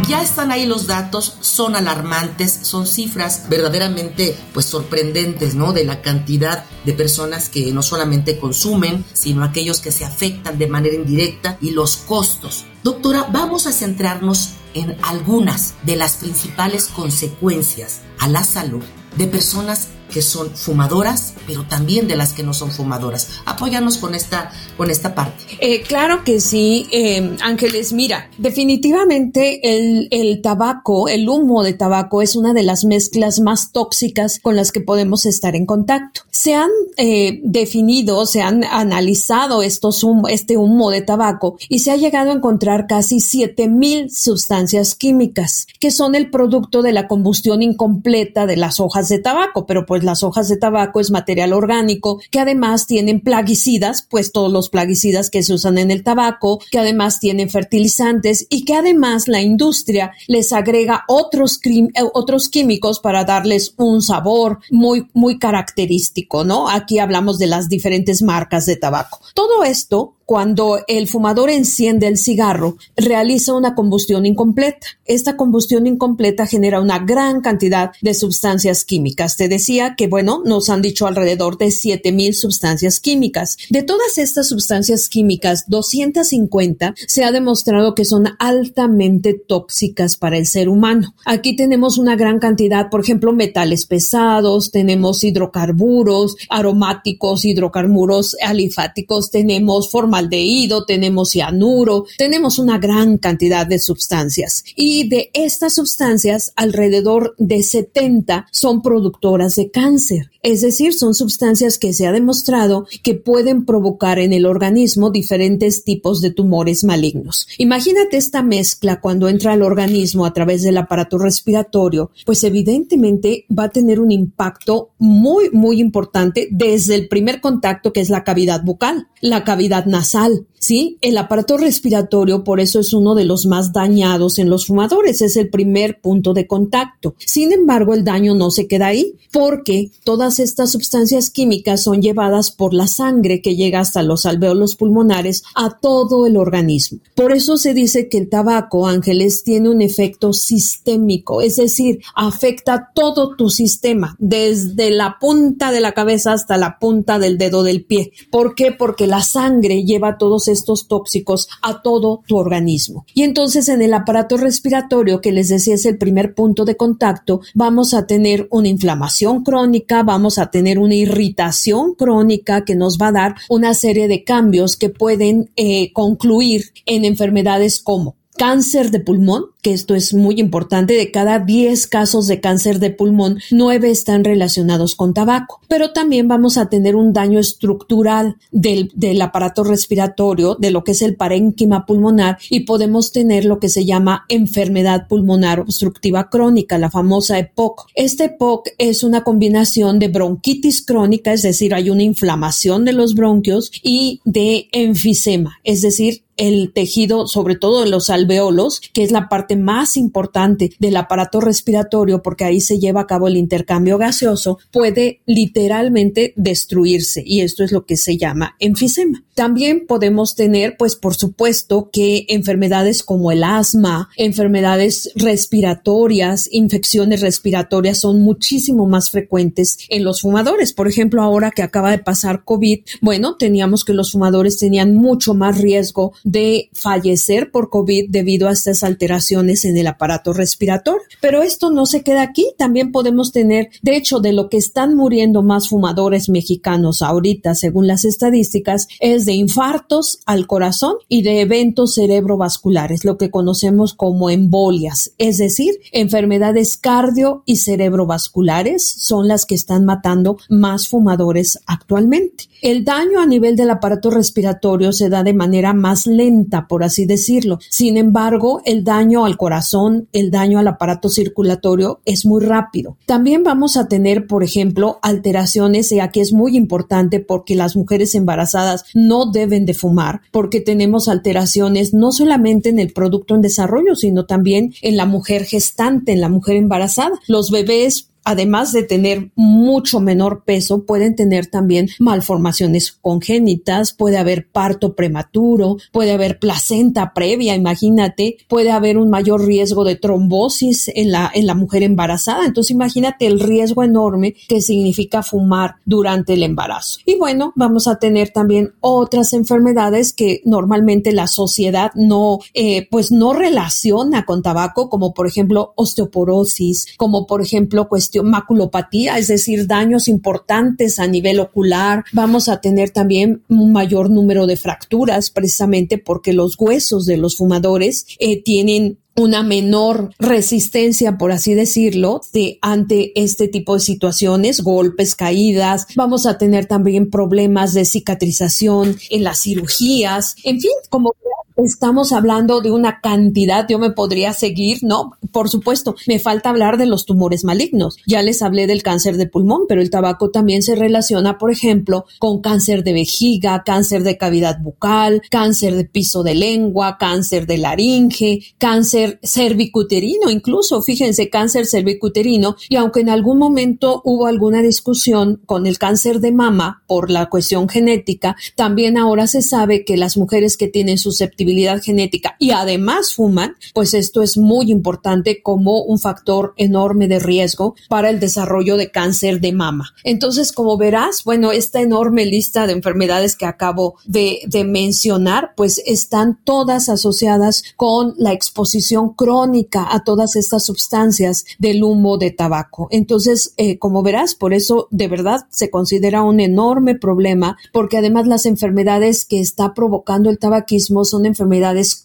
Ya 0.07 0.21
están 0.21 0.51
ahí 0.51 0.67
los 0.67 0.85
datos, 0.85 1.35
son 1.41 1.75
alarmantes, 1.75 2.59
son 2.61 2.85
cifras 2.85 3.49
verdaderamente 3.49 4.37
pues 4.53 4.67
sorprendentes, 4.67 5.55
¿no? 5.55 5.73
De 5.73 5.83
la 5.83 6.03
cantidad 6.03 6.63
de 6.85 6.93
personas 6.93 7.49
que 7.49 7.71
no 7.71 7.81
solamente 7.81 8.37
consumen, 8.37 9.03
sino 9.13 9.43
aquellos 9.43 9.79
que 9.79 9.91
se 9.91 10.05
afectan 10.05 10.59
de 10.59 10.67
manera 10.67 10.93
indirecta 10.93 11.57
y 11.59 11.71
los 11.71 11.97
costos. 11.97 12.65
Doctora, 12.83 13.27
vamos 13.31 13.65
a 13.65 13.71
centrarnos 13.71 14.51
en 14.75 14.95
algunas 15.01 15.73
de 15.81 15.95
las 15.95 16.17
principales 16.17 16.85
consecuencias 16.85 18.01
a 18.19 18.27
la 18.27 18.43
salud 18.43 18.83
de 19.17 19.25
personas 19.25 19.87
que 20.11 20.21
son 20.21 20.49
fumadoras, 20.51 21.33
pero 21.47 21.63
también 21.63 22.07
de 22.07 22.15
las 22.15 22.33
que 22.33 22.43
no 22.43 22.53
son 22.53 22.71
fumadoras. 22.71 23.29
Apóyanos 23.45 23.97
con 23.97 24.15
esta, 24.15 24.51
con 24.77 24.89
esta 24.89 25.15
parte. 25.15 25.43
Eh, 25.59 25.81
claro 25.81 26.23
que 26.23 26.39
sí, 26.39 26.87
eh, 26.91 27.35
Ángeles. 27.41 27.93
Mira, 27.93 28.29
definitivamente 28.37 29.77
el, 29.77 30.07
el, 30.11 30.41
tabaco, 30.41 31.07
el 31.07 31.27
humo 31.27 31.63
de 31.63 31.73
tabaco 31.73 32.21
es 32.21 32.35
una 32.35 32.53
de 32.53 32.63
las 32.63 32.85
mezclas 32.85 33.39
más 33.39 33.71
tóxicas 33.71 34.39
con 34.39 34.55
las 34.55 34.71
que 34.71 34.81
podemos 34.81 35.25
estar 35.25 35.55
en 35.55 35.65
contacto. 35.65 36.21
Se 36.31 36.53
han 36.53 36.69
eh, 36.97 37.41
definido, 37.43 38.25
se 38.25 38.41
han 38.41 38.63
analizado 38.63 39.63
estos 39.63 40.05
este 40.29 40.57
humo 40.57 40.91
de 40.91 41.01
tabaco 41.01 41.57
y 41.69 41.79
se 41.79 41.91
ha 41.91 41.95
llegado 41.95 42.31
a 42.31 42.35
encontrar 42.35 42.87
casi 42.87 43.19
7000 43.19 44.11
sustancias 44.11 44.95
químicas 44.95 45.67
que 45.79 45.91
son 45.91 46.15
el 46.15 46.29
producto 46.29 46.81
de 46.81 46.93
la 46.93 47.07
combustión 47.07 47.61
incompleta 47.61 48.45
de 48.45 48.57
las 48.57 48.79
hojas 48.79 49.09
de 49.09 49.19
tabaco, 49.19 49.65
pero 49.65 49.85
pues 49.95 50.03
las 50.03 50.23
hojas 50.23 50.49
de 50.49 50.57
tabaco 50.57 50.99
es 50.99 51.09
material 51.09 51.53
orgánico 51.53 52.19
que 52.29 52.41
además 52.41 52.85
tienen 52.85 53.21
plaguicidas, 53.21 54.05
pues 54.09 54.33
todos 54.33 54.51
los 54.51 54.67
plaguicidas 54.67 55.29
que 55.29 55.41
se 55.41 55.53
usan 55.53 55.77
en 55.77 55.89
el 55.89 56.03
tabaco, 56.03 56.59
que 56.69 56.79
además 56.79 57.21
tienen 57.21 57.49
fertilizantes 57.49 58.45
y 58.49 58.65
que 58.65 58.73
además 58.73 59.29
la 59.29 59.41
industria 59.41 60.11
les 60.27 60.51
agrega 60.51 61.05
otros, 61.07 61.61
eh, 61.63 61.91
otros 62.13 62.49
químicos 62.49 62.99
para 62.99 63.23
darles 63.23 63.73
un 63.77 64.01
sabor 64.01 64.59
muy, 64.69 65.07
muy 65.13 65.39
característico, 65.39 66.43
¿no? 66.43 66.67
Aquí 66.67 66.99
hablamos 66.99 67.39
de 67.39 67.47
las 67.47 67.69
diferentes 67.69 68.21
marcas 68.21 68.65
de 68.65 68.75
tabaco. 68.75 69.21
Todo 69.33 69.63
esto 69.63 70.15
cuando 70.25 70.79
el 70.87 71.07
fumador 71.07 71.49
enciende 71.49 72.07
el 72.07 72.17
cigarro, 72.17 72.77
realiza 72.95 73.53
una 73.53 73.75
combustión 73.75 74.25
incompleta. 74.25 74.87
Esta 75.05 75.37
combustión 75.37 75.85
incompleta 75.85 76.47
genera 76.47 76.81
una 76.81 76.99
gran 76.99 77.41
cantidad 77.41 77.91
de 78.01 78.13
sustancias 78.15 78.85
químicas. 78.85 79.37
Te 79.37 79.47
decía 79.47 79.95
que, 79.95 80.07
bueno, 80.07 80.41
nos 80.43 80.69
han 80.69 80.81
dicho 80.81 81.05
alrededor 81.05 81.57
de 81.57 81.69
7000 81.69 82.33
sustancias 82.33 82.99
químicas. 82.99 83.57
De 83.69 83.83
todas 83.83 84.17
estas 84.17 84.49
sustancias 84.49 85.09
químicas, 85.09 85.65
250 85.67 86.95
se 87.07 87.23
ha 87.23 87.31
demostrado 87.31 87.93
que 87.93 88.05
son 88.05 88.25
altamente 88.39 89.33
tóxicas 89.33 90.15
para 90.15 90.37
el 90.37 90.47
ser 90.47 90.69
humano. 90.69 91.13
Aquí 91.25 91.55
tenemos 91.55 91.97
una 91.99 92.15
gran 92.15 92.39
cantidad, 92.39 92.89
por 92.89 93.01
ejemplo, 93.01 93.31
metales 93.31 93.85
pesados, 93.85 94.71
tenemos 94.71 95.23
hidrocarburos 95.23 96.35
aromáticos, 96.49 97.45
hidrocarburos 97.45 98.35
alifáticos, 98.41 99.29
tenemos 99.29 99.91
forma 99.91 100.14
formaldehído, 100.15 100.85
tenemos 100.85 101.31
cianuro, 101.31 102.05
tenemos 102.17 102.57
una 102.57 102.77
gran 102.77 103.17
cantidad 103.17 103.67
de 103.67 103.79
sustancias. 103.79 104.63
Y 104.75 105.09
de 105.09 105.29
estas 105.33 105.75
sustancias, 105.75 106.53
alrededor 106.55 107.35
de 107.37 107.63
70 107.63 108.47
son 108.51 108.81
productoras 108.81 109.55
de 109.55 109.71
cáncer. 109.71 110.31
Es 110.41 110.61
decir, 110.61 110.93
son 110.93 111.15
sustancias 111.15 111.79
que 111.79 111.91
se 111.91 112.05
ha 112.05 112.11
demostrado 112.11 112.85
que 113.03 113.15
pueden 113.15 113.65
provocar 113.65 114.19
en 114.19 114.31
el 114.31 114.45
organismo 114.45 115.09
diferentes 115.09 115.83
tipos 115.83 116.21
de 116.21 116.29
tumores 116.29 116.83
malignos. 116.83 117.47
Imagínate 117.57 118.17
esta 118.17 118.43
mezcla 118.43 119.01
cuando 119.01 119.27
entra 119.27 119.53
al 119.53 119.63
organismo 119.63 120.23
a 120.23 120.33
través 120.33 120.61
del 120.61 120.77
aparato 120.77 121.17
respiratorio, 121.17 122.11
pues 122.25 122.43
evidentemente 122.43 123.45
va 123.49 123.65
a 123.65 123.69
tener 123.69 123.99
un 123.99 124.11
impacto 124.11 124.91
muy, 124.99 125.49
muy 125.49 125.81
importante 125.81 126.47
desde 126.51 126.93
el 126.93 127.07
primer 127.07 127.41
contacto 127.41 127.91
que 127.91 128.01
es 128.01 128.11
la 128.11 128.23
cavidad 128.23 128.63
bucal, 128.63 129.07
la 129.21 129.43
cavidad 129.43 129.85
nasal 129.87 130.04
nasal. 130.05 130.45
¿sí? 130.65 130.97
El 131.01 131.17
aparato 131.17 131.57
respiratorio 131.57 132.43
por 132.43 132.59
eso 132.59 132.79
es 132.79 132.91
uno 132.93 133.13
de 133.13 133.23
los 133.23 133.45
más 133.45 133.71
dañados 133.71 134.39
en 134.39 134.49
los 134.49 134.65
fumadores, 134.65 135.21
es 135.21 135.37
el 135.37 135.49
primer 135.49 136.01
punto 136.01 136.33
de 136.33 136.47
contacto. 136.47 137.13
Sin 137.19 137.53
embargo, 137.53 137.93
el 137.93 138.03
daño 138.03 138.33
no 138.33 138.49
se 138.49 138.67
queda 138.67 138.87
ahí 138.87 139.13
porque 139.31 139.91
todas 140.03 140.39
estas 140.39 140.71
sustancias 140.71 141.29
químicas 141.29 141.83
son 141.83 142.01
llevadas 142.01 142.51
por 142.51 142.73
la 142.73 142.87
sangre 142.87 143.41
que 143.41 143.55
llega 143.55 143.79
hasta 143.79 144.01
los 144.01 144.25
alveolos 144.25 144.75
pulmonares 144.75 145.43
a 145.53 145.77
todo 145.79 146.25
el 146.25 146.35
organismo. 146.35 146.99
Por 147.13 147.31
eso 147.31 147.57
se 147.57 147.75
dice 147.75 148.09
que 148.09 148.17
el 148.17 148.29
tabaco, 148.29 148.87
Ángeles, 148.87 149.43
tiene 149.43 149.69
un 149.69 149.83
efecto 149.83 150.33
sistémico, 150.33 151.41
es 151.41 151.57
decir, 151.57 151.99
afecta 152.15 152.91
todo 152.95 153.35
tu 153.35 153.49
sistema, 153.49 154.15
desde 154.17 154.89
la 154.89 155.17
punta 155.19 155.71
de 155.71 155.81
la 155.81 155.93
cabeza 155.93 156.33
hasta 156.33 156.57
la 156.57 156.79
punta 156.79 157.19
del 157.19 157.37
dedo 157.37 157.61
del 157.61 157.85
pie. 157.85 158.11
¿Por 158.31 158.55
qué? 158.55 158.71
Porque 158.71 159.05
la 159.05 159.21
sangre 159.21 159.83
lleva 159.95 160.17
todos 160.17 160.47
estos 160.47 160.87
tóxicos 160.87 161.47
a 161.61 161.81
todo 161.81 162.21
tu 162.27 162.37
organismo. 162.37 163.05
Y 163.13 163.23
entonces 163.23 163.69
en 163.69 163.81
el 163.81 163.93
aparato 163.93 164.37
respiratorio, 164.37 165.21
que 165.21 165.31
les 165.31 165.49
decía 165.49 165.75
es 165.75 165.85
el 165.85 165.97
primer 165.97 166.33
punto 166.33 166.65
de 166.65 166.75
contacto, 166.75 167.41
vamos 167.53 167.93
a 167.93 168.05
tener 168.05 168.47
una 168.51 168.67
inflamación 168.67 169.43
crónica, 169.43 170.03
vamos 170.03 170.37
a 170.37 170.51
tener 170.51 170.79
una 170.79 170.95
irritación 170.95 171.93
crónica 171.95 172.65
que 172.65 172.75
nos 172.75 172.97
va 172.97 173.07
a 173.07 173.13
dar 173.13 173.35
una 173.49 173.73
serie 173.73 174.07
de 174.07 174.23
cambios 174.23 174.77
que 174.77 174.89
pueden 174.89 175.49
eh, 175.55 175.91
concluir 175.93 176.73
en 176.85 177.05
enfermedades 177.05 177.79
como 177.79 178.15
cáncer 178.37 178.91
de 178.91 178.99
pulmón, 178.99 179.45
que 179.61 179.73
esto 179.73 179.95
es 179.95 180.13
muy 180.13 180.39
importante, 180.39 180.93
de 180.93 181.11
cada 181.11 181.39
10 181.39 181.87
casos 181.87 182.27
de 182.27 182.39
cáncer 182.39 182.79
de 182.79 182.91
pulmón, 182.91 183.39
9 183.51 183.89
están 183.89 184.23
relacionados 184.23 184.95
con 184.95 185.13
tabaco. 185.13 185.61
Pero 185.67 185.91
también 185.91 186.27
vamos 186.27 186.57
a 186.57 186.69
tener 186.69 186.95
un 186.95 187.13
daño 187.13 187.39
estructural 187.39 188.35
del, 188.51 188.91
del 188.93 189.21
aparato 189.21 189.63
respiratorio, 189.63 190.55
de 190.59 190.71
lo 190.71 190.83
que 190.83 190.91
es 190.91 191.01
el 191.01 191.15
parénquima 191.15 191.85
pulmonar, 191.85 192.37
y 192.49 192.61
podemos 192.61 193.11
tener 193.11 193.45
lo 193.45 193.59
que 193.59 193.69
se 193.69 193.85
llama 193.85 194.25
enfermedad 194.29 195.07
pulmonar 195.07 195.61
obstructiva 195.61 196.29
crónica, 196.29 196.77
la 196.77 196.91
famosa 196.91 197.39
EPOC. 197.39 197.87
Este 197.95 198.25
EPOC 198.25 198.69
es 198.77 199.03
una 199.03 199.23
combinación 199.23 199.97
de 199.99 200.09
bronquitis 200.09 200.85
crónica, 200.85 201.33
es 201.33 201.41
decir, 201.41 201.73
hay 201.73 201.89
una 201.89 202.03
inflamación 202.03 202.85
de 202.85 202.93
los 202.93 203.15
bronquios, 203.15 203.71
y 203.81 204.21
de 204.25 204.67
enfisema, 204.71 205.59
es 205.63 205.81
decir, 205.81 206.24
el 206.37 206.71
tejido, 206.73 207.27
sobre 207.27 207.55
todo 207.55 207.83
de 207.83 207.89
los 207.89 208.09
alveolos, 208.09 208.81
que 208.93 209.03
es 209.03 209.11
la 209.11 209.29
parte 209.29 209.55
más 209.55 209.97
importante 209.97 210.71
del 210.79 210.97
aparato 210.97 211.39
respiratorio, 211.39 212.21
porque 212.21 212.45
ahí 212.45 212.61
se 212.61 212.79
lleva 212.79 213.01
a 213.01 213.07
cabo 213.07 213.27
el 213.27 213.37
intercambio 213.37 213.97
gaseoso, 213.97 214.59
puede 214.71 215.21
literalmente 215.25 216.33
destruirse 216.35 217.23
y 217.25 217.41
esto 217.41 217.63
es 217.63 217.71
lo 217.71 217.85
que 217.85 217.97
se 217.97 218.17
llama 218.17 218.55
enfisema. 218.59 219.23
También 219.33 219.85
podemos 219.85 220.35
tener, 220.35 220.77
pues 220.77 220.95
por 220.95 221.15
supuesto, 221.15 221.89
que 221.91 222.25
enfermedades 222.29 223.03
como 223.03 223.31
el 223.31 223.43
asma, 223.43 224.09
enfermedades 224.15 225.11
respiratorias, 225.15 226.47
infecciones 226.51 227.21
respiratorias 227.21 227.99
son 227.99 228.21
muchísimo 228.21 228.87
más 228.87 229.09
frecuentes 229.09 229.77
en 229.89 230.03
los 230.05 230.21
fumadores. 230.21 230.73
Por 230.73 230.87
ejemplo, 230.87 231.21
ahora 231.21 231.51
que 231.51 231.63
acaba 231.63 231.91
de 231.91 231.99
pasar 231.99 232.43
COVID, 232.45 232.81
bueno, 233.01 233.35
teníamos 233.35 233.83
que 233.83 233.93
los 233.93 234.13
fumadores 234.13 234.57
tenían 234.57 234.95
mucho 234.95 235.33
más 235.33 235.59
riesgo 235.59 236.13
de 236.25 236.69
fallecer 236.73 237.51
por 237.51 237.69
COVID 237.69 238.09
debido 238.09 238.49
a 238.49 238.51
estas 238.51 238.83
alteraciones 238.83 239.63
en 239.63 239.77
el 239.77 239.87
aparato 239.87 240.33
respiratorio. 240.33 241.03
Pero 241.21 241.43
esto 241.43 241.69
no 241.69 241.85
se 241.85 242.01
queda 242.03 242.23
aquí, 242.23 242.51
también 242.57 242.91
podemos 242.91 243.31
tener, 243.31 243.69
de 243.81 243.95
hecho, 243.95 244.19
de 244.19 244.33
lo 244.33 244.49
que 244.49 244.57
están 244.57 244.95
muriendo 244.95 245.43
más 245.43 245.69
fumadores 245.69 246.27
mexicanos 246.27 247.01
ahorita, 247.01 247.55
según 247.55 247.87
las 247.87 248.03
estadísticas, 248.03 248.87
es 248.99 249.25
de 249.25 249.33
infartos 249.33 250.19
al 250.25 250.47
corazón 250.47 250.95
y 251.07 251.21
de 251.21 251.41
eventos 251.41 251.93
cerebrovasculares, 251.93 253.05
lo 253.05 253.17
que 253.17 253.29
conocemos 253.29 253.93
como 253.93 254.29
embolias, 254.29 255.11
es 255.19 255.37
decir, 255.37 255.75
enfermedades 255.91 256.77
cardio 256.77 257.43
y 257.45 257.57
cerebrovasculares 257.57 258.83
son 258.97 259.27
las 259.27 259.45
que 259.45 259.53
están 259.53 259.85
matando 259.85 260.37
más 260.49 260.87
fumadores 260.87 261.59
actualmente. 261.67 262.45
El 262.61 262.83
daño 262.83 263.19
a 263.19 263.27
nivel 263.27 263.55
del 263.55 263.69
aparato 263.69 264.09
respiratorio 264.09 264.91
se 264.91 265.09
da 265.09 265.23
de 265.23 265.35
manera 265.35 265.73
más 265.73 266.07
lenta, 266.17 266.67
por 266.67 266.83
así 266.83 267.05
decirlo. 267.05 267.59
Sin 267.69 267.97
embargo, 267.97 268.61
el 268.65 268.83
daño 268.83 269.25
al 269.25 269.37
corazón, 269.37 270.07
el 270.13 270.31
daño 270.31 270.59
al 270.59 270.67
aparato 270.67 271.09
circulatorio 271.09 272.01
es 272.05 272.25
muy 272.25 272.43
rápido. 272.43 272.97
También 273.05 273.43
vamos 273.43 273.77
a 273.77 273.87
tener, 273.87 274.27
por 274.27 274.43
ejemplo, 274.43 274.99
alteraciones, 275.01 275.91
y 275.91 275.99
aquí 275.99 276.19
es 276.19 276.33
muy 276.33 276.55
importante 276.55 277.19
porque 277.19 277.55
las 277.55 277.75
mujeres 277.75 278.15
embarazadas 278.15 278.83
no 278.93 279.31
deben 279.31 279.65
de 279.65 279.73
fumar, 279.73 280.21
porque 280.31 280.61
tenemos 280.61 281.07
alteraciones 281.07 281.93
no 281.93 282.11
solamente 282.11 282.69
en 282.69 282.79
el 282.79 282.93
producto 282.93 283.35
en 283.35 283.41
desarrollo, 283.41 283.95
sino 283.95 284.25
también 284.25 284.73
en 284.81 284.97
la 284.97 285.05
mujer 285.05 285.45
gestante, 285.45 286.11
en 286.11 286.21
la 286.21 286.29
mujer 286.29 286.55
embarazada. 286.55 287.19
Los 287.27 287.51
bebés 287.51 288.09
además 288.25 288.73
de 288.73 288.83
tener 288.83 289.31
mucho 289.35 290.01
menor 290.01 290.43
peso, 290.43 290.83
pueden 290.83 291.15
tener 291.15 291.45
también 291.45 291.89
malformaciones 291.99 292.91
congénitas, 292.91 293.93
puede 293.93 294.17
haber 294.17 294.49
parto 294.49 294.95
prematuro, 294.95 295.77
puede 295.91 296.11
haber 296.11 296.39
placenta 296.39 297.13
previa, 297.13 297.55
imagínate, 297.55 298.37
puede 298.49 298.71
haber 298.71 298.97
un 298.97 299.09
mayor 299.09 299.45
riesgo 299.45 299.83
de 299.83 299.95
trombosis 299.95 300.91
en 300.93 301.11
la, 301.11 301.31
en 301.33 301.45
la 301.45 301.53
mujer 301.53 301.83
embarazada. 301.83 302.45
Entonces 302.45 302.71
imagínate 302.71 303.27
el 303.27 303.39
riesgo 303.39 303.83
enorme 303.83 304.35
que 304.47 304.59
significa 304.59 305.21
fumar 305.21 305.75
durante 305.85 306.33
el 306.33 306.43
embarazo. 306.43 306.99
Y 307.05 307.17
bueno, 307.17 307.53
vamos 307.55 307.87
a 307.87 307.99
tener 307.99 308.31
también 308.31 308.73
otras 308.81 309.33
enfermedades 309.33 310.13
que 310.13 310.41
normalmente 310.45 311.11
la 311.11 311.27
sociedad 311.27 311.91
no, 311.93 312.39
eh, 312.55 312.87
pues 312.89 313.11
no 313.11 313.33
relaciona 313.33 314.25
con 314.25 314.41
tabaco, 314.41 314.89
como 314.89 315.13
por 315.13 315.27
ejemplo 315.27 315.73
osteoporosis, 315.75 316.87
como 316.97 317.27
por 317.27 317.43
ejemplo 317.43 317.87
cuestiones 317.87 318.14
maculopatía, 318.23 319.17
es 319.17 319.27
decir, 319.27 319.67
daños 319.67 320.07
importantes 320.07 320.99
a 320.99 321.07
nivel 321.07 321.39
ocular. 321.39 322.03
Vamos 322.13 322.49
a 322.49 322.61
tener 322.61 322.89
también 322.91 323.43
un 323.49 323.71
mayor 323.71 324.09
número 324.09 324.47
de 324.47 324.57
fracturas 324.57 325.29
precisamente 325.29 325.97
porque 325.97 326.33
los 326.33 326.55
huesos 326.59 327.05
de 327.05 327.17
los 327.17 327.37
fumadores 327.37 328.05
eh, 328.19 328.41
tienen 328.41 328.99
una 329.15 329.43
menor 329.43 330.11
resistencia, 330.19 331.17
por 331.17 331.31
así 331.31 331.53
decirlo, 331.53 332.21
de 332.33 332.59
ante 332.61 333.13
este 333.15 333.47
tipo 333.47 333.75
de 333.75 333.79
situaciones, 333.79 334.61
golpes, 334.61 335.15
caídas. 335.15 335.87
Vamos 335.95 336.25
a 336.25 336.37
tener 336.37 336.65
también 336.65 337.09
problemas 337.09 337.73
de 337.73 337.85
cicatrización 337.85 338.97
en 339.09 339.23
las 339.23 339.41
cirugías. 339.41 340.35
En 340.43 340.59
fin, 340.59 340.71
como 340.89 341.13
estamos 341.57 342.11
hablando 342.11 342.61
de 342.61 342.71
una 342.71 342.99
cantidad, 343.01 343.65
yo 343.67 343.79
me 343.79 343.91
podría 343.91 344.33
seguir, 344.33 344.79
¿no? 344.81 345.11
Por 345.31 345.49
supuesto, 345.49 345.95
me 346.07 346.19
falta 346.19 346.49
hablar 346.49 346.77
de 346.77 346.85
los 346.85 347.05
tumores 347.05 347.43
malignos. 347.43 347.97
Ya 348.05 348.21
les 348.21 348.41
hablé 348.41 348.67
del 348.67 348.83
cáncer 348.83 349.17
de 349.17 349.27
pulmón, 349.27 349.61
pero 349.67 349.81
el 349.81 349.89
tabaco 349.89 350.29
también 350.31 350.61
se 350.61 350.75
relaciona, 350.75 351.37
por 351.37 351.51
ejemplo, 351.51 352.05
con 352.19 352.41
cáncer 352.41 352.83
de 352.83 352.93
vejiga, 352.93 353.63
cáncer 353.65 354.03
de 354.03 354.17
cavidad 354.17 354.59
bucal, 354.61 355.21
cáncer 355.29 355.75
de 355.75 355.85
piso 355.85 356.23
de 356.23 356.35
lengua, 356.35 356.97
cáncer 356.99 357.47
de 357.47 357.57
laringe, 357.57 358.39
cáncer 358.57 359.19
cervicuterino, 359.23 360.29
incluso, 360.29 360.81
fíjense, 360.81 361.29
cáncer 361.29 361.65
cervicuterino, 361.65 362.55
y 362.69 362.75
aunque 362.75 363.01
en 363.01 363.09
algún 363.09 363.37
momento 363.37 364.01
hubo 364.03 364.27
alguna 364.27 364.61
discusión 364.61 365.41
con 365.45 365.67
el 365.67 365.77
cáncer 365.77 366.19
de 366.19 366.31
mama 366.31 366.83
por 366.87 367.09
la 367.09 367.29
cuestión 367.29 367.69
genética, 367.69 368.35
también 368.55 368.97
ahora 368.97 369.27
se 369.27 369.41
sabe 369.41 369.85
que 369.85 369.97
las 369.97 370.17
mujeres 370.17 370.57
que 370.57 370.67
tienen 370.67 370.97
susceptibilidad 370.97 371.44
genética 371.81 372.35
y 372.39 372.51
además 372.51 373.13
fuman, 373.13 373.55
pues 373.73 373.93
esto 373.93 374.21
es 374.21 374.37
muy 374.37 374.71
importante 374.71 375.41
como 375.41 375.83
un 375.83 375.99
factor 375.99 376.53
enorme 376.57 377.07
de 377.07 377.19
riesgo 377.19 377.75
para 377.89 378.09
el 378.09 378.19
desarrollo 378.19 378.77
de 378.77 378.91
cáncer 378.91 379.39
de 379.41 379.53
mama. 379.53 379.93
Entonces, 380.03 380.51
como 380.51 380.77
verás, 380.77 381.23
bueno, 381.23 381.51
esta 381.51 381.81
enorme 381.81 382.25
lista 382.25 382.67
de 382.67 382.73
enfermedades 382.73 383.35
que 383.35 383.45
acabo 383.45 383.95
de, 384.05 384.39
mencionar, 384.65 385.51
pues 385.55 385.81
están 385.85 386.39
todas 386.43 386.89
asociadas 386.89 387.63
con 387.75 388.15
la 388.17 388.33
exposición 388.33 389.13
crónica 389.13 389.87
a 389.91 390.03
todas 390.03 390.35
estas 390.35 390.65
sustancias 390.65 391.45
del 391.59 391.83
humo 391.83 392.17
de 392.17 392.31
tabaco. 392.31 392.87
Entonces, 392.91 393.53
eh, 393.57 393.77
como 393.77 394.01
verás, 394.01 394.35
por 394.35 394.53
eso 394.53 394.87
de 394.91 395.07
verdad 395.07 395.41
se 395.49 395.69
considera 395.69 396.23
un 396.23 396.39
enorme 396.39 396.95
problema, 396.95 397.57
porque 397.73 397.97
además 397.97 398.27
las 398.27 398.45
enfermedades 398.45 399.25
que 399.25 399.39
está 399.39 399.73
provocando 399.73 400.29
el 400.29 400.39
tabaquismo 400.39 401.05
son 401.05 401.25
enfermedades 401.25 401.34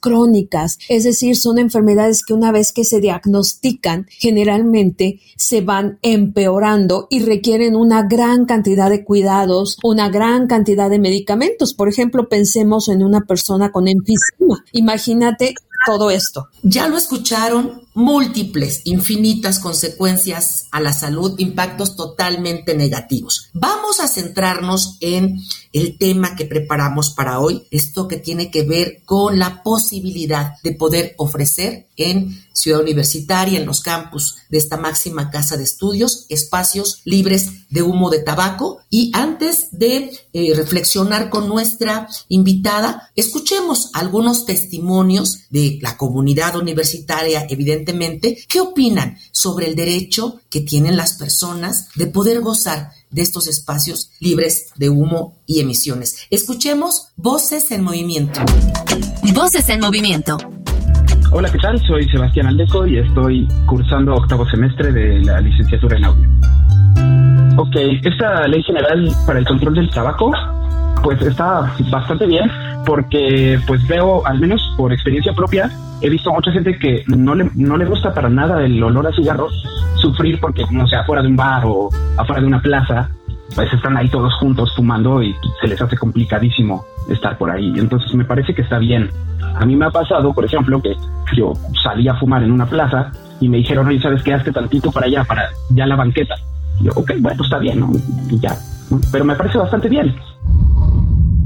crónicas, 0.00 0.78
es 0.88 1.04
decir, 1.04 1.36
son 1.36 1.58
enfermedades 1.58 2.24
que 2.24 2.34
una 2.34 2.52
vez 2.52 2.72
que 2.72 2.84
se 2.84 3.00
diagnostican, 3.00 4.06
generalmente 4.10 5.20
se 5.36 5.60
van 5.60 5.98
empeorando 6.02 7.06
y 7.10 7.20
requieren 7.20 7.76
una 7.76 8.02
gran 8.02 8.44
cantidad 8.44 8.90
de 8.90 9.04
cuidados, 9.04 9.78
una 9.82 10.08
gran 10.08 10.46
cantidad 10.46 10.90
de 10.90 10.98
medicamentos. 10.98 11.74
Por 11.74 11.88
ejemplo, 11.88 12.28
pensemos 12.28 12.88
en 12.88 13.02
una 13.02 13.22
persona 13.22 13.72
con 13.72 13.88
enfisema. 13.88 14.64
Imagínate 14.72 15.54
todo 15.86 16.10
esto. 16.10 16.48
Ya 16.62 16.88
lo 16.88 16.96
escucharon, 16.96 17.82
múltiples, 17.94 18.82
infinitas 18.84 19.58
consecuencias 19.58 20.66
a 20.70 20.80
la 20.80 20.92
salud, 20.92 21.34
impactos 21.38 21.96
totalmente 21.96 22.74
negativos. 22.74 23.50
Vamos 23.52 24.00
a 24.00 24.08
centrarnos 24.08 24.96
en 25.00 25.40
el 25.72 25.98
tema 25.98 26.36
que 26.36 26.46
preparamos 26.46 27.10
para 27.10 27.40
hoy, 27.40 27.66
esto 27.70 28.08
que 28.08 28.16
tiene 28.16 28.50
que 28.50 28.62
ver 28.62 29.02
con 29.04 29.38
la 29.38 29.62
posibilidad 29.62 30.54
de 30.62 30.72
poder 30.72 31.14
ofrecer 31.16 31.88
en 31.96 32.44
Ciudad 32.52 32.80
Universitaria, 32.80 33.58
en 33.58 33.66
los 33.66 33.80
campus 33.80 34.36
de 34.48 34.58
esta 34.58 34.76
máxima 34.76 35.30
casa 35.30 35.56
de 35.56 35.64
estudios, 35.64 36.26
espacios 36.28 37.00
libres 37.04 37.68
de 37.70 37.82
humo 37.82 38.10
de 38.10 38.20
tabaco. 38.20 38.80
Y 38.90 39.10
antes 39.14 39.68
de 39.72 40.10
eh, 40.32 40.52
reflexionar 40.54 41.30
con 41.30 41.48
nuestra 41.48 42.08
invitada, 42.28 43.10
escuchemos 43.16 43.90
algunos 43.92 44.46
testimonios 44.46 45.40
de 45.50 45.78
la 45.80 45.96
comunidad 45.96 46.56
universitaria, 46.56 47.46
evidentemente, 47.48 47.89
qué 48.48 48.60
opinan 48.60 49.16
sobre 49.32 49.66
el 49.68 49.76
derecho 49.76 50.40
que 50.50 50.60
tienen 50.60 50.96
las 50.96 51.14
personas 51.14 51.88
de 51.94 52.06
poder 52.06 52.40
gozar 52.40 52.90
de 53.10 53.22
estos 53.22 53.46
espacios 53.48 54.10
libres 54.20 54.72
de 54.76 54.88
humo 54.88 55.36
y 55.46 55.60
emisiones. 55.60 56.26
Escuchemos 56.30 57.08
Voces 57.16 57.70
en 57.72 57.82
Movimiento. 57.82 58.40
Voces 59.34 59.68
en 59.68 59.80
Movimiento. 59.80 60.38
Hola, 61.32 61.50
¿qué 61.50 61.58
tal? 61.58 61.80
Soy 61.86 62.08
Sebastián 62.08 62.46
Aldeco 62.46 62.86
y 62.86 62.98
estoy 62.98 63.46
cursando 63.66 64.14
octavo 64.14 64.48
semestre 64.50 64.92
de 64.92 65.20
la 65.20 65.40
licenciatura 65.40 65.96
en 65.96 66.04
audio. 66.04 66.28
Ok, 67.56 67.76
esta 68.04 68.48
ley 68.48 68.62
general 68.62 69.12
para 69.26 69.38
el 69.38 69.46
control 69.46 69.74
del 69.74 69.90
tabaco, 69.90 70.32
pues 71.02 71.20
está 71.22 71.72
bastante 71.90 72.26
bien 72.26 72.50
porque 72.84 73.58
pues 73.66 73.86
veo, 73.86 74.26
al 74.26 74.40
menos 74.40 74.60
por 74.76 74.92
experiencia 74.92 75.32
propia, 75.32 75.70
he 76.00 76.08
visto 76.08 76.32
mucha 76.32 76.50
gente 76.50 76.78
que 76.78 77.04
no 77.06 77.34
le, 77.34 77.50
no 77.54 77.76
le 77.76 77.84
gusta 77.84 78.14
para 78.14 78.28
nada 78.28 78.64
el 78.64 78.82
olor 78.82 79.06
a 79.06 79.12
cigarros 79.12 79.52
sufrir 79.96 80.40
porque, 80.40 80.64
no 80.70 80.86
sé, 80.86 80.96
afuera 80.96 81.22
de 81.22 81.28
un 81.28 81.36
bar 81.36 81.62
o 81.66 81.90
afuera 82.16 82.40
de 82.40 82.46
una 82.46 82.60
plaza, 82.60 83.10
pues 83.54 83.72
están 83.72 83.96
ahí 83.96 84.08
todos 84.08 84.32
juntos 84.34 84.72
fumando 84.74 85.22
y 85.22 85.34
se 85.60 85.68
les 85.68 85.80
hace 85.80 85.96
complicadísimo 85.96 86.84
estar 87.08 87.36
por 87.36 87.50
ahí. 87.50 87.72
Entonces 87.76 88.14
me 88.14 88.24
parece 88.24 88.54
que 88.54 88.62
está 88.62 88.78
bien. 88.78 89.10
A 89.56 89.66
mí 89.66 89.76
me 89.76 89.86
ha 89.86 89.90
pasado, 89.90 90.32
por 90.32 90.44
ejemplo, 90.44 90.80
que 90.80 90.94
yo 91.36 91.52
salí 91.82 92.08
a 92.08 92.14
fumar 92.14 92.42
en 92.42 92.52
una 92.52 92.66
plaza 92.66 93.12
y 93.40 93.48
me 93.48 93.58
dijeron, 93.58 93.86
oye, 93.88 94.00
¿sabes 94.00 94.22
qué? 94.22 94.34
Hazte 94.34 94.52
tantito 94.52 94.90
para 94.90 95.06
allá, 95.06 95.24
para 95.24 95.48
ya 95.70 95.86
la 95.86 95.96
banqueta. 95.96 96.34
Yo, 96.80 96.92
ok, 96.94 97.12
bueno, 97.18 97.42
está 97.42 97.58
bien, 97.58 97.80
¿no? 97.80 97.90
Y 98.30 98.38
ya. 98.38 98.56
Pero 99.12 99.24
me 99.24 99.34
parece 99.34 99.58
bastante 99.58 99.88
bien. 99.88 100.14